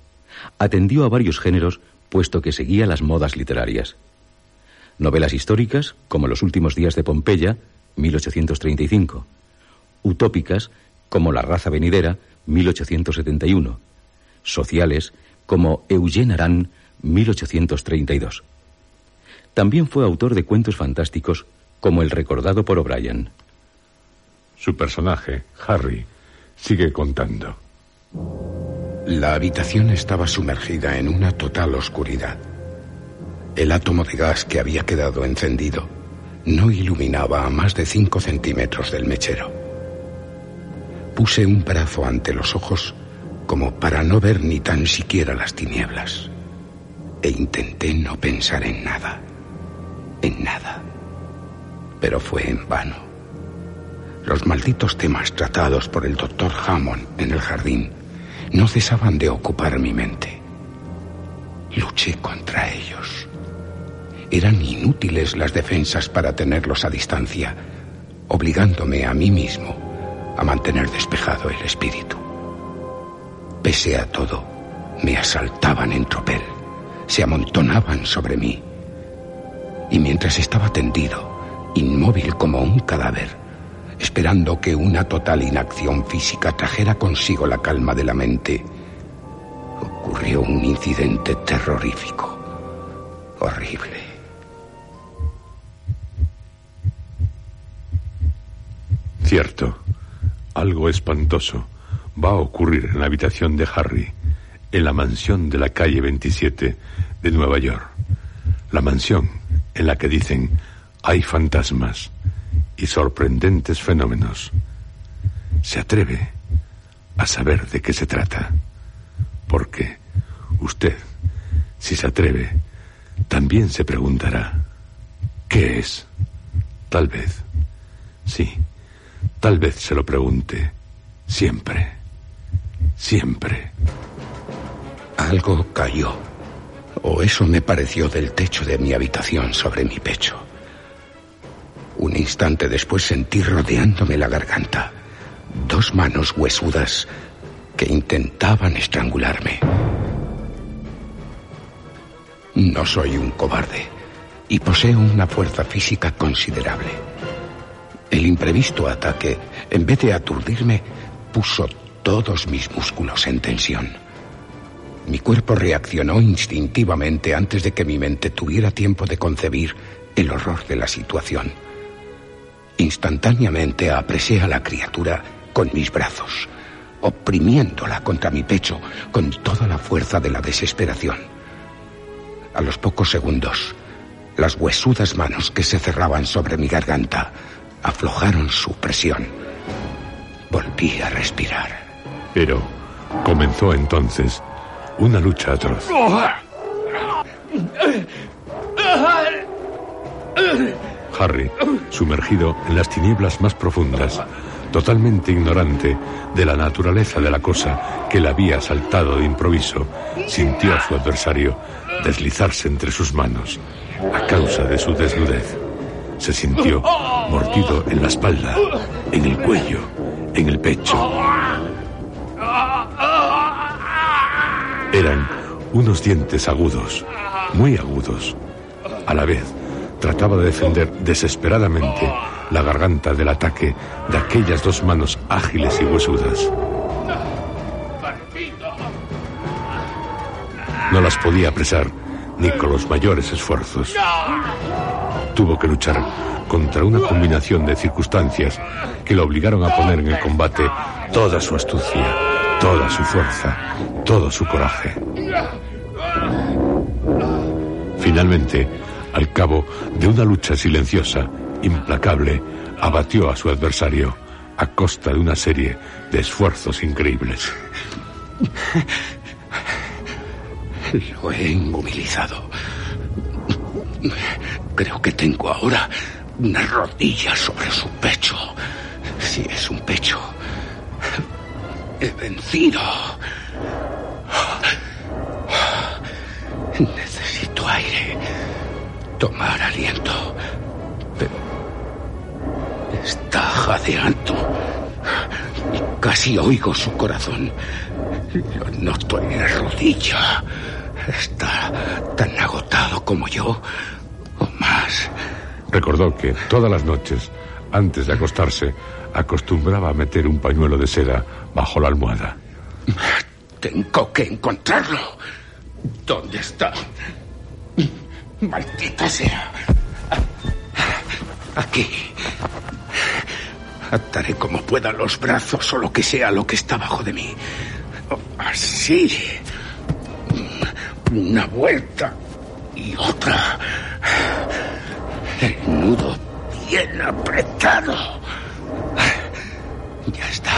[0.58, 1.80] atendió a varios géneros
[2.10, 3.96] puesto que seguía las modas literarias.
[4.98, 7.58] Novelas históricas, como Los últimos días de Pompeya,
[7.96, 9.26] 1835.
[10.04, 10.72] Utópicas,
[11.10, 13.80] como La raza venidera, 1871.
[14.44, 15.14] Sociales,
[15.46, 16.70] como Eugene Aran,
[17.02, 18.44] 1832.
[19.54, 21.46] También fue autor de cuentos fantásticos,
[21.80, 23.30] como el recordado por O'Brien.
[24.58, 26.06] Su personaje, Harry,
[26.56, 27.58] sigue contando.
[29.06, 32.38] La habitación estaba sumergida en una total oscuridad.
[33.56, 36.01] El átomo de gas que había quedado encendido
[36.46, 39.52] no iluminaba a más de cinco centímetros del mechero.
[41.16, 42.96] Puse un brazo ante los ojos
[43.46, 46.30] como para no ver ni tan siquiera las tinieblas.
[47.22, 49.22] E intenté no pensar en nada.
[50.22, 50.82] En nada.
[52.00, 52.96] Pero fue en vano.
[54.26, 57.92] Los malditos temas tratados por el doctor Hammond en el jardín
[58.54, 60.42] no cesaban de ocupar mi mente.
[61.76, 63.28] Luché contra ellos.
[64.34, 67.54] Eran inútiles las defensas para tenerlos a distancia,
[68.30, 69.76] obligándome a mí mismo
[70.38, 72.16] a mantener despejado el espíritu.
[73.62, 74.42] Pese a todo,
[75.04, 76.42] me asaltaban en tropel,
[77.08, 78.64] se amontonaban sobre mí.
[79.92, 83.28] Y mientras estaba tendido, inmóvil como un cadáver,
[84.00, 88.64] esperando que una total inacción física trajera consigo la calma de la mente,
[89.82, 92.40] ocurrió un incidente terrorífico,
[93.42, 94.21] horrible.
[99.32, 99.78] Cierto,
[100.56, 101.66] algo espantoso
[102.22, 104.12] va a ocurrir en la habitación de Harry,
[104.74, 106.76] en la mansión de la calle 27
[107.22, 107.82] de Nueva York.
[108.74, 109.30] La mansión
[109.74, 110.50] en la que dicen
[111.02, 112.12] hay fantasmas
[112.76, 114.52] y sorprendentes fenómenos.
[115.62, 116.28] ¿Se atreve
[117.16, 118.52] a saber de qué se trata?
[119.48, 119.96] Porque
[120.60, 120.98] usted,
[121.80, 122.52] si se atreve,
[123.30, 124.66] también se preguntará,
[125.48, 126.06] ¿qué es?
[126.90, 127.42] Tal vez,
[128.26, 128.58] sí
[129.42, 130.72] Tal vez se lo pregunte.
[131.26, 131.94] Siempre.
[132.96, 133.72] Siempre.
[135.18, 136.16] Algo cayó.
[137.02, 140.40] O eso me pareció del techo de mi habitación sobre mi pecho.
[141.98, 144.92] Un instante después sentí rodeándome la garganta
[145.68, 147.08] dos manos huesudas
[147.76, 149.60] que intentaban estrangularme.
[152.54, 153.88] No soy un cobarde
[154.50, 157.11] y poseo una fuerza física considerable.
[158.12, 159.38] El imprevisto ataque,
[159.70, 160.82] en vez de aturdirme,
[161.32, 161.68] puso
[162.04, 163.90] todos mis músculos en tensión.
[165.08, 169.76] Mi cuerpo reaccionó instintivamente antes de que mi mente tuviera tiempo de concebir
[170.16, 171.52] el horror de la situación.
[172.78, 176.50] Instantáneamente apresé a la criatura con mis brazos,
[177.00, 178.80] oprimiéndola contra mi pecho
[179.12, 181.18] con toda la fuerza de la desesperación.
[182.54, 183.74] A los pocos segundos,
[184.36, 187.32] las huesudas manos que se cerraban sobre mi garganta
[187.84, 189.28] aflojaron su presión.
[190.50, 191.70] Volví a respirar.
[192.34, 192.62] Pero
[193.24, 194.42] comenzó entonces
[194.98, 195.88] una lucha atroz.
[201.20, 201.52] Harry,
[201.90, 204.22] sumergido en las tinieblas más profundas,
[204.72, 205.96] totalmente ignorante
[206.34, 209.86] de la naturaleza de la cosa que le había asaltado de improviso,
[210.28, 211.58] sintió a su adversario
[212.04, 213.60] deslizarse entre sus manos
[214.14, 215.56] a causa de su desnudez.
[216.18, 216.82] Se sintió
[217.32, 218.58] mordido en la espalda,
[219.14, 219.80] en el cuello,
[220.36, 221.12] en el pecho.
[224.92, 225.28] Eran
[225.72, 227.06] unos dientes agudos,
[227.54, 228.36] muy agudos.
[229.08, 229.46] A la vez,
[230.02, 232.14] trataba de defender desesperadamente
[232.50, 233.74] la garganta del ataque
[234.10, 236.52] de aquellas dos manos ágiles y huesudas.
[240.92, 241.88] No las podía apresar
[242.38, 243.96] ni con los mayores esfuerzos.
[245.36, 246.04] Tuvo que luchar
[246.48, 248.60] contra una combinación de circunstancias
[249.06, 250.70] que lo obligaron a poner en el combate
[251.14, 252.16] toda su astucia,
[252.60, 253.58] toda su fuerza,
[254.06, 254.96] todo su coraje.
[258.00, 258.68] Finalmente,
[259.14, 259.66] al cabo
[259.98, 261.28] de una lucha silenciosa,
[261.62, 262.42] implacable,
[262.80, 264.16] abatió a su adversario
[264.58, 265.78] a costa de una serie
[266.12, 267.52] de esfuerzos increíbles.
[271.24, 272.50] Lo he inmovilizado.
[274.76, 275.90] Creo que tengo ahora
[276.40, 278.36] una rodilla sobre su pecho.
[279.20, 280.20] Si es un pecho.
[282.00, 282.82] He vencido.
[286.80, 288.18] Necesito aire.
[289.20, 290.36] Tomar aliento.
[291.20, 291.32] Pero
[293.04, 294.36] está jadeando.
[296.00, 297.52] Casi oigo su corazón.
[298.34, 300.44] Lo noto en la rodilla.
[301.08, 301.72] Está
[302.16, 302.61] tan agotado
[303.12, 303.62] como yo,
[304.40, 305.10] o más.
[305.72, 307.30] Recordó que todas las noches,
[307.72, 308.74] antes de acostarse,
[309.14, 312.38] acostumbraba a meter un pañuelo de seda bajo la almohada.
[313.60, 315.18] Tengo que encontrarlo.
[316.06, 316.74] ¿Dónde está?
[318.42, 319.52] Maldita sea.
[321.56, 321.88] Aquí.
[323.92, 327.36] Ataré como pueda los brazos o lo que sea lo que está bajo de mí.
[328.38, 329.12] Así.
[331.12, 332.14] Una vuelta
[332.82, 333.60] y otra.
[335.40, 336.16] El nudo
[336.70, 337.94] bien apretado.
[340.12, 340.52] Ya está.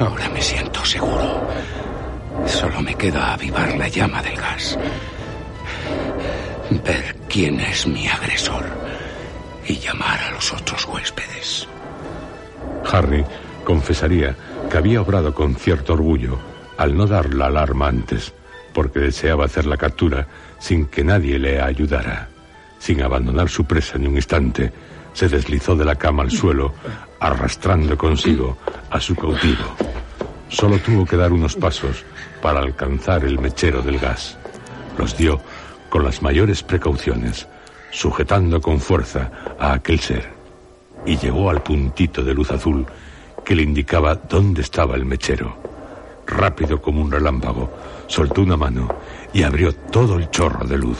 [0.00, 1.48] Ahora me siento seguro.
[2.46, 4.78] Solo me queda avivar la llama del gas.
[6.70, 8.64] Ver quién es mi agresor
[9.66, 11.68] y llamar a los otros huéspedes.
[12.90, 13.24] Harry
[13.64, 14.34] confesaría
[14.70, 16.38] que había obrado con cierto orgullo
[16.78, 18.32] al no dar la alarma antes,
[18.72, 20.26] porque deseaba hacer la captura
[20.58, 22.28] sin que nadie le ayudara.
[22.78, 24.72] Sin abandonar su presa ni un instante,
[25.12, 26.74] se deslizó de la cama al suelo,
[27.18, 28.56] arrastrando consigo
[28.90, 29.74] a su cautivo.
[30.48, 32.04] Solo tuvo que dar unos pasos
[32.40, 34.38] para alcanzar el mechero del gas.
[34.96, 35.40] Los dio
[35.88, 37.46] con las mayores precauciones,
[37.90, 40.28] sujetando con fuerza a aquel ser,
[41.04, 42.86] y llegó al puntito de luz azul
[43.44, 45.56] que le indicaba dónde estaba el mechero.
[46.26, 47.72] Rápido como un relámpago,
[48.08, 48.88] soltó una mano
[49.32, 50.98] y abrió todo el chorro de luz.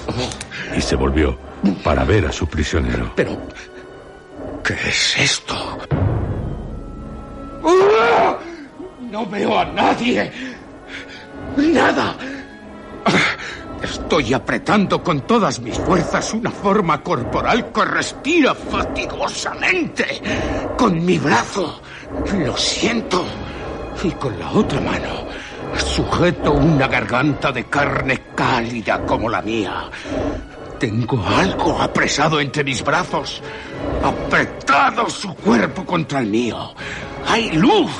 [0.76, 1.36] Y se volvió
[1.82, 3.12] para ver a su prisionero.
[3.16, 3.36] Pero,
[4.62, 5.78] ¿qué es esto?
[9.10, 10.30] No veo a nadie.
[11.56, 12.14] Nada.
[13.82, 20.20] Estoy apretando con todas mis fuerzas una forma corporal que respira fatigosamente.
[20.76, 21.80] Con mi brazo
[22.38, 23.24] lo siento.
[24.02, 25.27] Y con la otra mano
[25.76, 29.90] sujeto una garganta de carne cálida como la mía.
[30.78, 33.42] Tengo algo apresado entre mis brazos.
[34.02, 36.72] Apretado su cuerpo contra el mío.
[37.26, 37.90] Hay luz.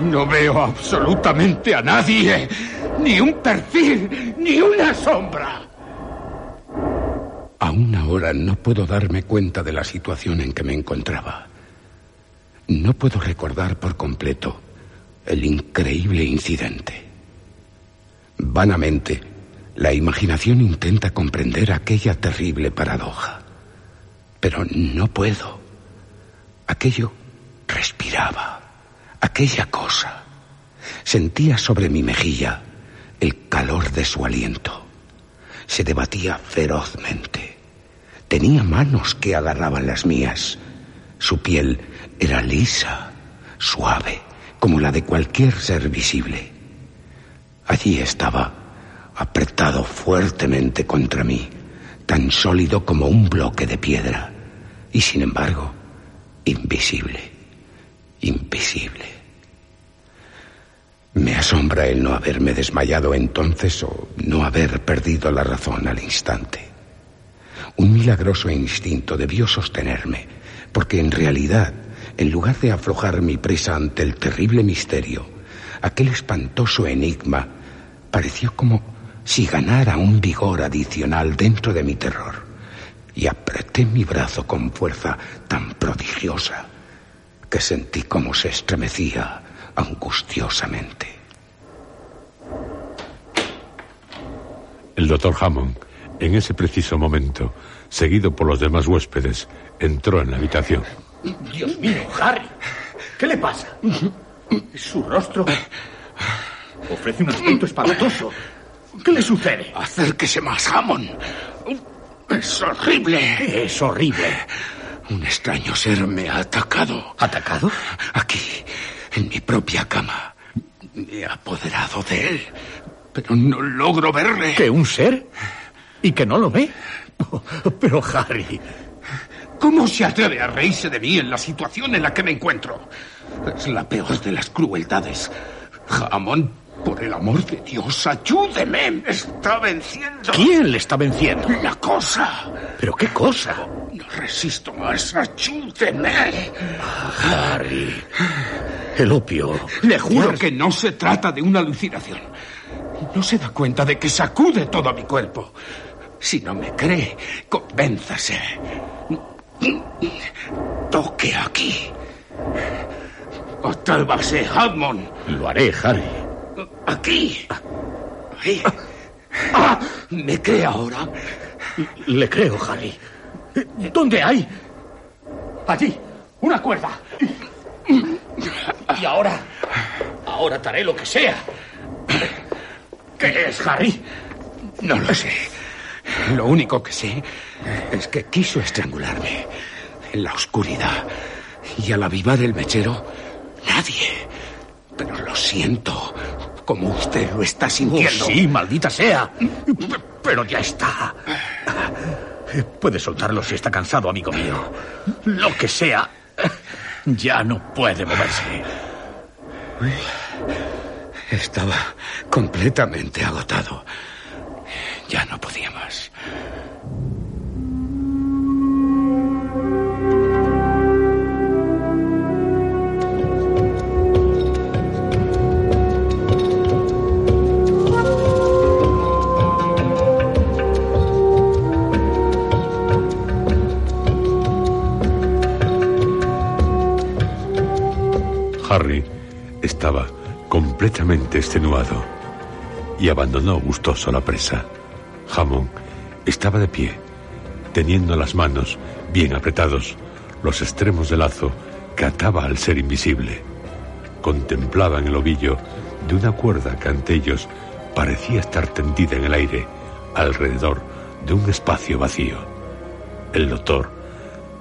[0.00, 2.48] No veo absolutamente a nadie.
[3.00, 5.62] Ni un perfil, ni una sombra.
[7.58, 11.46] Aún ahora no puedo darme cuenta de la situación en que me encontraba.
[12.68, 14.63] No puedo recordar por completo
[15.26, 17.04] el increíble incidente.
[18.38, 19.20] Vanamente,
[19.76, 23.40] la imaginación intenta comprender aquella terrible paradoja.
[24.40, 25.60] Pero no puedo.
[26.66, 27.12] Aquello
[27.66, 28.60] respiraba.
[29.20, 30.22] Aquella cosa.
[31.02, 32.62] Sentía sobre mi mejilla
[33.20, 34.84] el calor de su aliento.
[35.66, 37.56] Se debatía ferozmente.
[38.28, 40.58] Tenía manos que agarraban las mías.
[41.18, 41.80] Su piel
[42.20, 43.12] era lisa,
[43.58, 44.20] suave,
[44.64, 46.50] como la de cualquier ser visible.
[47.66, 48.50] Allí estaba,
[49.14, 51.50] apretado fuertemente contra mí,
[52.06, 54.32] tan sólido como un bloque de piedra,
[54.90, 55.70] y sin embargo,
[56.46, 57.20] invisible,
[58.22, 59.04] invisible.
[61.12, 66.60] Me asombra el no haberme desmayado entonces o no haber perdido la razón al instante.
[67.76, 70.26] Un milagroso instinto debió sostenerme,
[70.72, 71.74] porque en realidad,
[72.16, 75.26] en lugar de aflojar mi presa ante el terrible misterio,
[75.82, 77.46] aquel espantoso enigma
[78.10, 78.82] pareció como
[79.24, 82.34] si ganara un vigor adicional dentro de mi terror,
[83.14, 85.16] y apreté mi brazo con fuerza
[85.48, 86.66] tan prodigiosa
[87.48, 89.42] que sentí como se estremecía
[89.74, 91.06] angustiosamente.
[94.96, 95.76] El doctor Hammond,
[96.20, 97.52] en ese preciso momento,
[97.88, 99.48] seguido por los demás huéspedes,
[99.80, 100.84] entró en la habitación.
[101.52, 102.46] Dios mío, Harry.
[103.18, 103.68] ¿Qué le pasa?
[104.74, 105.44] Su rostro
[106.90, 108.30] ofrece un aspecto espantoso.
[109.04, 109.72] ¿Qué le sucede?
[109.74, 111.10] Acérquese más, Hammond.
[112.30, 113.34] Es horrible.
[113.38, 114.36] ¿Qué es horrible?
[115.10, 117.14] Un extraño ser me ha atacado.
[117.18, 117.70] ¿Atacado?
[118.12, 118.40] Aquí,
[119.14, 120.34] en mi propia cama.
[120.94, 122.46] Me he apoderado de él,
[123.12, 124.54] pero no logro verle.
[124.54, 125.26] ¿Que un ser?
[126.02, 126.70] ¿Y que no lo ve?
[127.80, 128.60] Pero, Harry...
[129.58, 132.88] ¿Cómo se atreve a reírse de mí en la situación en la que me encuentro?
[133.56, 135.30] Es la peor de las crueldades.
[135.86, 136.50] Jamón,
[136.84, 138.90] por el amor de Dios, ayúdeme.
[138.90, 140.32] Me está venciendo.
[140.32, 141.48] ¿Quién le está venciendo?
[141.62, 142.50] La cosa.
[142.78, 143.66] ¿Pero qué cosa?
[143.92, 145.14] No resisto más.
[145.14, 146.52] Ayúdeme.
[147.22, 148.02] Harry.
[148.98, 149.58] El opio.
[149.82, 152.20] Le juro que no se trata de una alucinación.
[153.14, 155.52] No se da cuenta de que sacude todo mi cuerpo.
[156.18, 157.16] Si no me cree,
[157.48, 158.40] convénzase.
[160.90, 161.90] Toque aquí.
[163.62, 165.08] Atálvase, Hadmon.
[165.28, 166.02] Lo haré, Harry.
[166.86, 167.46] Aquí.
[168.42, 168.62] Ahí.
[169.52, 171.08] Ah, ¿Me cree ahora?
[172.06, 172.94] Le creo, Harry.
[173.92, 174.46] ¿Dónde hay?
[175.66, 175.96] Allí.
[176.40, 176.90] Una cuerda.
[177.88, 179.40] Y ahora.
[180.26, 181.36] Ahora te haré lo que sea.
[183.18, 184.00] ¿Qué es, Harry?
[184.82, 185.32] No lo sé.
[186.34, 187.22] Lo único que sé
[187.92, 189.46] es que quiso estrangularme
[190.12, 191.06] en la oscuridad.
[191.78, 193.06] Y al avivar el mechero,
[193.66, 194.28] nadie.
[194.96, 196.14] Pero lo siento,
[196.64, 198.24] como usted lo está sintiendo.
[198.24, 199.30] Oh, sí, maldita sea.
[200.22, 201.14] Pero ya está.
[202.80, 204.72] Puede soltarlo si está cansado, amigo mío.
[205.24, 206.08] Lo que sea.
[207.06, 208.62] Ya no puede moverse.
[211.30, 211.76] Estaba
[212.30, 213.84] completamente agotado.
[215.08, 216.10] Ya no podía más.
[238.74, 239.04] Harry
[239.62, 240.08] estaba
[240.48, 242.04] completamente extenuado
[242.98, 244.64] y abandonó gustoso la presa.
[245.32, 245.68] Hammond
[246.26, 246.92] estaba de pie,
[247.72, 248.76] teniendo las manos
[249.12, 249.96] bien apretados
[250.42, 251.52] los extremos del lazo
[251.94, 253.42] que ataba al ser invisible.
[254.20, 255.56] Contemplaban el ovillo
[256.08, 257.48] de una cuerda que ante ellos
[257.94, 259.68] parecía estar tendida en el aire
[260.16, 260.82] alrededor
[261.24, 262.38] de un espacio vacío.
[263.32, 263.88] El doctor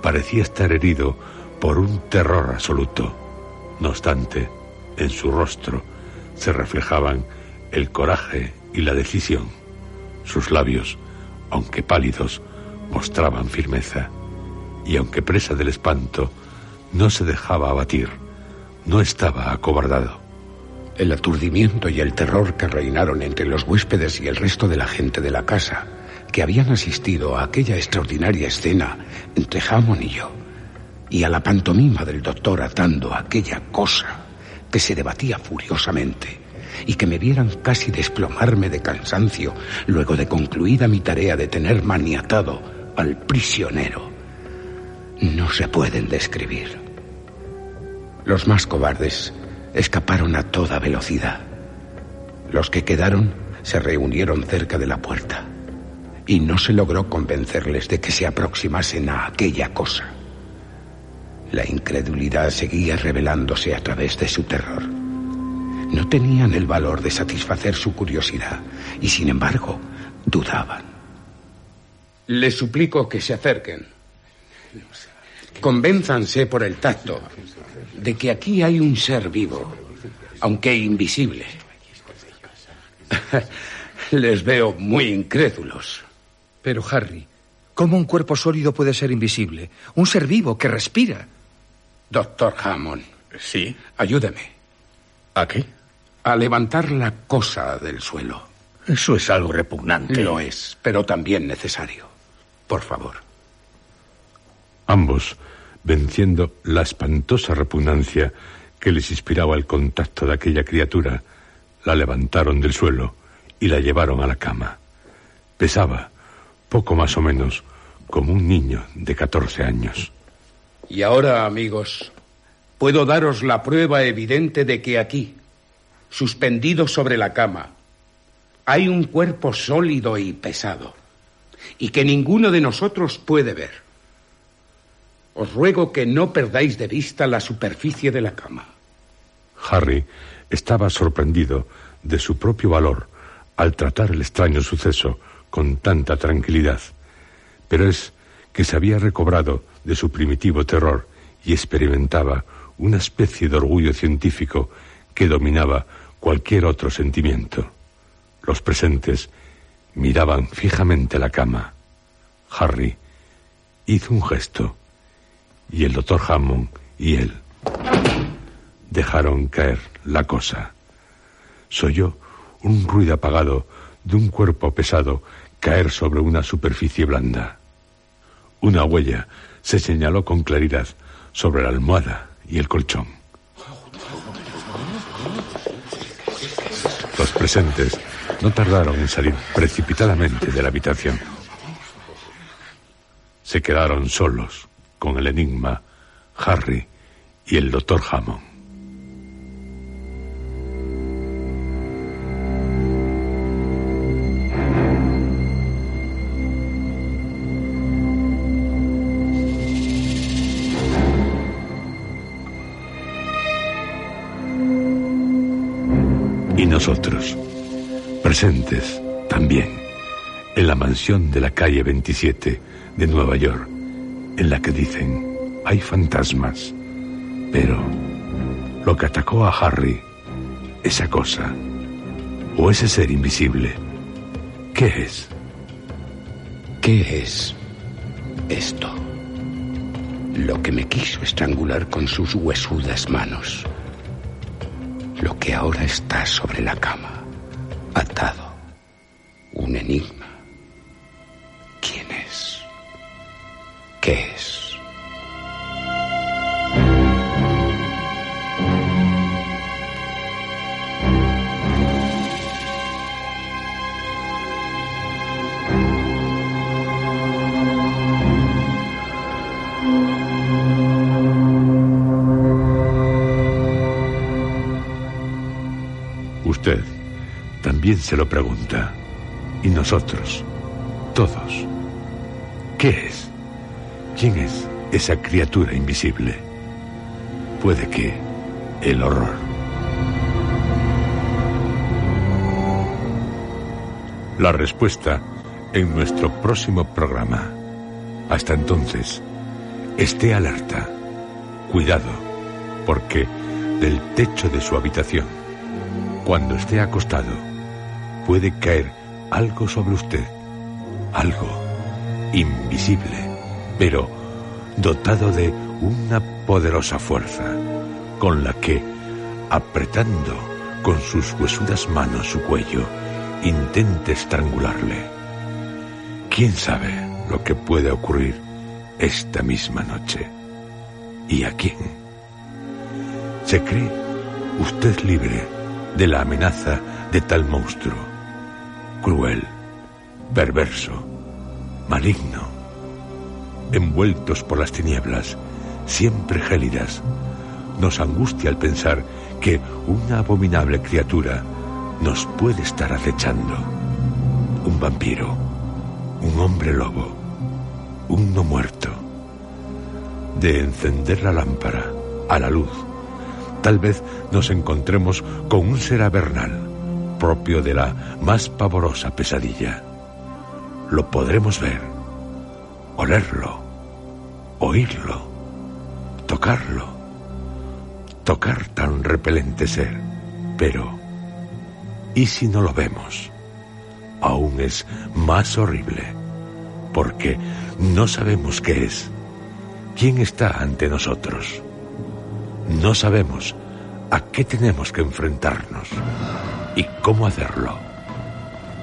[0.04, 1.16] parecía estar herido
[1.60, 3.23] por un terror absoluto.
[3.84, 4.48] No obstante,
[4.96, 5.84] en su rostro
[6.36, 7.26] se reflejaban
[7.74, 9.50] el coraje y la decisión.
[10.24, 10.98] Sus labios,
[11.50, 12.42] aunque pálidos,
[12.94, 14.10] mostraban firmeza,
[14.86, 16.32] y aunque presa del espanto,
[16.94, 18.08] no se dejaba abatir,
[18.86, 20.18] no estaba acobardado.
[20.98, 24.88] El aturdimiento y el terror que reinaron entre los huéspedes y el resto de la
[24.88, 25.88] gente de la casa,
[26.32, 28.98] que habían asistido a aquella extraordinaria escena
[29.36, 30.32] entre Hammond y yo,
[31.14, 34.26] y a la pantomima del doctor atando aquella cosa
[34.72, 36.40] que se debatía furiosamente,
[36.88, 39.54] y que me vieran casi desplomarme de cansancio
[39.86, 42.60] luego de concluida mi tarea de tener maniatado
[42.98, 44.10] al prisionero,
[45.22, 46.80] no se pueden describir.
[48.26, 49.34] Los más cobardes
[49.76, 51.42] escaparon a toda velocidad.
[52.52, 55.46] Los que quedaron se reunieron cerca de la puerta
[56.26, 60.23] y no se logró convencerles de que se aproximasen a aquella cosa.
[61.54, 64.82] La incredulidad seguía revelándose a través de su terror.
[64.88, 68.60] No tenían el valor de satisfacer su curiosidad
[69.00, 69.80] y sin embargo
[70.26, 70.84] dudaban.
[72.26, 73.86] Les suplico que se acerquen.
[75.62, 77.22] Convénzanse por el tacto
[77.98, 79.76] de que aquí hay un ser vivo,
[80.40, 81.46] aunque invisible.
[84.12, 86.02] Les veo muy incrédulos.
[86.64, 87.28] Pero, Harry,
[87.76, 89.70] ¿cómo un cuerpo sólido puede ser invisible?
[89.94, 91.28] Un ser vivo que respira.
[92.10, 93.04] Doctor Hammond.
[93.40, 93.76] Sí.
[93.98, 94.52] Ayúdeme.
[95.36, 95.66] ¿A qué?
[96.24, 98.48] A levantar la cosa del suelo.
[98.88, 100.24] Eso es algo repugnante.
[100.24, 102.06] Lo es, pero también necesario.
[102.68, 103.16] Por favor.
[104.88, 105.38] Ambos,
[105.84, 108.34] venciendo la espantosa repugnancia
[108.80, 111.24] que les inspiraba el contacto de aquella criatura,
[111.86, 113.16] la levantaron del suelo
[113.60, 114.78] y la llevaron a la cama.
[115.58, 116.10] Pesaba,
[116.68, 117.64] poco más o menos,
[118.08, 120.12] como un niño de 14 años.
[120.90, 122.12] Y ahora, amigos,
[122.78, 125.36] puedo daros la prueba evidente de que aquí,
[126.10, 127.70] suspendido sobre la cama,
[128.66, 130.94] hay un cuerpo sólido y pesado,
[131.78, 133.72] y que ninguno de nosotros puede ver.
[135.34, 138.68] Os ruego que no perdáis de vista la superficie de la cama.
[139.70, 140.06] Harry
[140.50, 141.68] estaba sorprendido
[142.04, 143.08] de su propio valor
[143.56, 145.20] al tratar el extraño suceso
[145.50, 146.82] con tanta tranquilidad,
[147.68, 148.14] pero es
[148.52, 151.08] que se había recobrado de su primitivo terror
[151.46, 152.46] y experimentaba
[152.78, 154.70] una especie de orgullo científico
[155.14, 155.86] que dominaba
[156.20, 157.70] cualquier otro sentimiento.
[158.44, 159.30] Los presentes
[159.96, 161.74] miraban fijamente la cama.
[162.50, 162.96] Harry
[163.86, 164.76] hizo un gesto
[165.72, 167.34] y el doctor Hammond y él
[168.90, 170.72] dejaron caer la cosa.
[171.70, 172.18] Soyó
[172.62, 173.68] un ruido apagado
[174.04, 175.24] de un cuerpo pesado
[175.60, 177.58] caer sobre una superficie blanda.
[178.62, 179.28] Una huella
[179.64, 180.88] se señaló con claridad
[181.32, 183.08] sobre la almohada y el colchón.
[187.18, 188.00] Los presentes
[188.42, 191.20] no tardaron en salir precipitadamente de la habitación.
[193.42, 194.68] Se quedaron solos
[195.00, 195.82] con el enigma,
[196.38, 196.86] Harry
[197.46, 198.53] y el doctor Hammond.
[216.74, 217.38] Nosotros,
[218.24, 219.00] presentes
[219.30, 219.70] también
[220.56, 222.60] en la mansión de la calle 27
[222.98, 223.68] de Nueva York,
[224.38, 226.74] en la que dicen hay fantasmas,
[227.52, 227.80] pero
[228.84, 230.02] lo que atacó a Harry,
[230.84, 231.54] esa cosa,
[232.58, 233.76] o ese ser invisible,
[234.74, 235.30] ¿qué es?
[236.82, 237.54] ¿Qué es
[238.50, 238.92] esto?
[240.36, 243.64] Lo que me quiso estrangular con sus huesudas manos.
[245.24, 247.24] Lo que ahora está sobre la cama,
[247.94, 248.44] atado.
[249.54, 250.28] Un enigma.
[251.80, 252.62] ¿Quién es?
[254.02, 254.53] ¿Qué es?
[278.14, 278.94] Se lo pregunta.
[279.64, 280.46] Y nosotros,
[281.16, 281.66] todos.
[282.78, 283.28] ¿Qué es?
[284.16, 286.36] ¿Quién es esa criatura invisible?
[287.60, 288.14] Puede que
[288.84, 289.34] el horror.
[294.38, 295.20] La respuesta
[295.74, 297.50] en nuestro próximo programa.
[298.30, 299.24] Hasta entonces,
[299.98, 300.88] esté alerta.
[301.72, 302.12] Cuidado,
[302.86, 303.28] porque
[303.82, 305.26] del techo de su habitación,
[306.24, 307.53] cuando esté acostado,
[308.26, 308.92] puede caer
[309.32, 310.24] algo sobre usted.
[311.14, 311.64] Algo
[312.34, 313.18] invisible,
[313.78, 314.10] pero
[314.78, 317.44] dotado de una poderosa fuerza,
[318.20, 318.82] con la que,
[319.50, 320.36] apretando
[320.82, 322.86] con sus huesudas manos su cuello,
[323.44, 325.06] intente estrangularle.
[326.30, 326.92] ¿Quién sabe
[327.30, 328.40] lo que puede ocurrir
[329.00, 330.28] esta misma noche?
[331.28, 331.78] ¿Y a quién?
[333.46, 333.92] ¿Se cree
[334.60, 335.48] usted libre
[335.96, 336.80] de la amenaza
[337.12, 338.13] de tal monstruo?
[339.04, 339.44] Cruel,
[340.34, 340.94] perverso,
[341.90, 342.44] maligno,
[343.74, 345.38] envueltos por las tinieblas,
[345.86, 347.04] siempre gélidas,
[347.82, 349.04] nos angustia al pensar
[349.42, 351.44] que una abominable criatura
[352.00, 353.58] nos puede estar acechando.
[354.64, 355.36] Un vampiro,
[356.22, 357.14] un hombre lobo,
[358.08, 358.88] un no muerto.
[360.40, 361.92] De encender la lámpara
[362.30, 362.72] a la luz,
[363.62, 364.02] tal vez
[364.32, 366.73] nos encontremos con un ser avernal,
[367.20, 369.84] propio de la más pavorosa pesadilla.
[370.90, 371.82] Lo podremos ver,
[372.98, 373.60] olerlo,
[374.60, 375.22] oírlo,
[376.28, 376.86] tocarlo,
[378.24, 380.00] tocar tan repelente ser.
[380.58, 380.98] Pero,
[382.16, 383.32] ¿y si no lo vemos?
[384.22, 384.86] Aún es
[385.16, 386.14] más horrible,
[386.94, 387.38] porque
[387.80, 389.10] no sabemos qué es,
[389.98, 391.62] quién está ante nosotros.
[392.70, 393.56] No sabemos
[394.12, 395.90] a qué tenemos que enfrentarnos
[396.76, 397.78] y cómo hacerlo.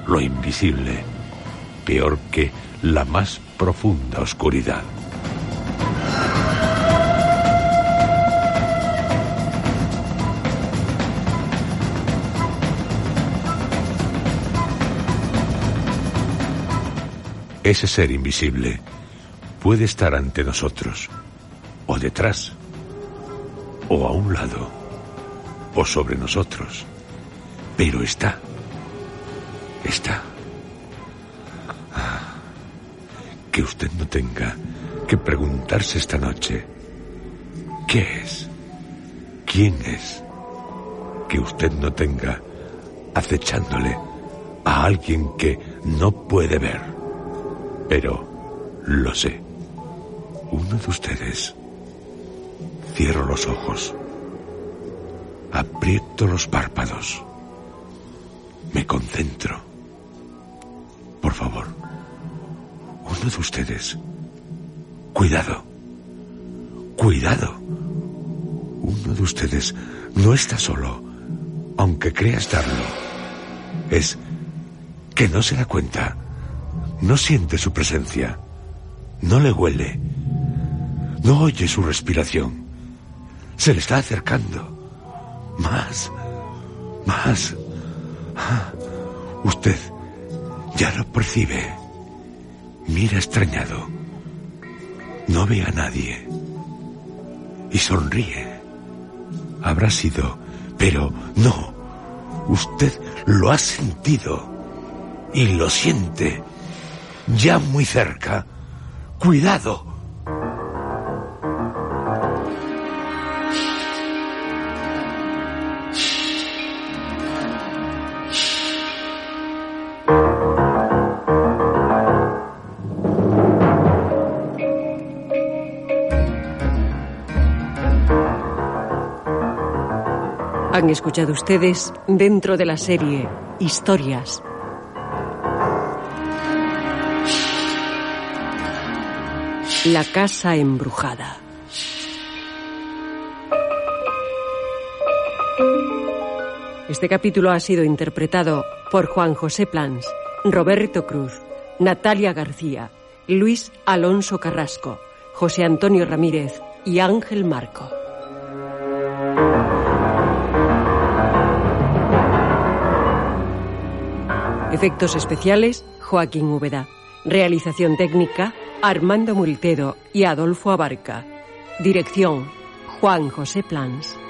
[0.07, 1.03] Lo invisible,
[1.85, 4.83] peor que la más profunda oscuridad.
[17.63, 18.81] Ese ser invisible
[19.61, 21.09] puede estar ante nosotros,
[21.85, 22.53] o detrás,
[23.87, 24.67] o a un lado,
[25.75, 26.85] o sobre nosotros.
[27.77, 28.37] Pero está.
[29.83, 30.21] Está.
[33.51, 34.55] Que usted no tenga
[35.07, 36.65] que preguntarse esta noche,
[37.87, 38.47] ¿qué es?
[39.45, 40.23] ¿Quién es?
[41.27, 42.41] Que usted no tenga
[43.13, 43.97] acechándole
[44.63, 46.81] a alguien que no puede ver.
[47.89, 49.41] Pero lo sé.
[50.51, 51.53] Uno de ustedes.
[52.95, 53.93] Cierro los ojos.
[55.51, 57.21] Aprieto los párpados.
[58.73, 59.59] Me concentro.
[61.21, 61.67] Por favor.
[63.05, 63.97] Uno de ustedes.
[65.13, 65.63] Cuidado.
[66.97, 67.57] Cuidado.
[68.81, 69.75] Uno de ustedes
[70.15, 71.03] no está solo,
[71.77, 72.83] aunque crea estarlo.
[73.89, 74.17] Es
[75.15, 76.17] que no se da cuenta
[77.01, 78.37] no siente su presencia.
[79.21, 79.99] No le huele.
[81.23, 82.63] No oye su respiración.
[83.57, 84.77] Se le está acercando.
[85.57, 86.11] Más.
[87.05, 87.55] Más.
[89.43, 89.77] Usted
[90.75, 91.73] ya lo percibe.
[92.87, 93.87] Mira extrañado.
[95.27, 96.27] No ve a nadie.
[97.71, 98.59] Y sonríe.
[99.63, 100.37] Habrá sido,
[100.77, 101.73] pero no.
[102.47, 102.91] Usted
[103.25, 104.49] lo ha sentido.
[105.33, 106.43] Y lo siente
[107.37, 108.45] ya muy cerca.
[109.19, 109.90] Cuidado.
[130.81, 133.29] Han escuchado ustedes dentro de la serie
[133.59, 134.41] Historias
[139.85, 141.37] La casa embrujada.
[146.89, 150.07] Este capítulo ha sido interpretado por Juan José Plans,
[150.43, 151.33] Roberto Cruz,
[151.77, 152.89] Natalia García,
[153.27, 154.99] Luis Alonso Carrasco,
[155.33, 158.00] José Antonio Ramírez y Ángel Marco.
[164.71, 166.87] Efectos especiales, Joaquín Úbeda.
[167.25, 171.25] Realización técnica, Armando Multedo y Adolfo Abarca.
[171.79, 172.49] Dirección,
[173.01, 174.20] Juan José Plans.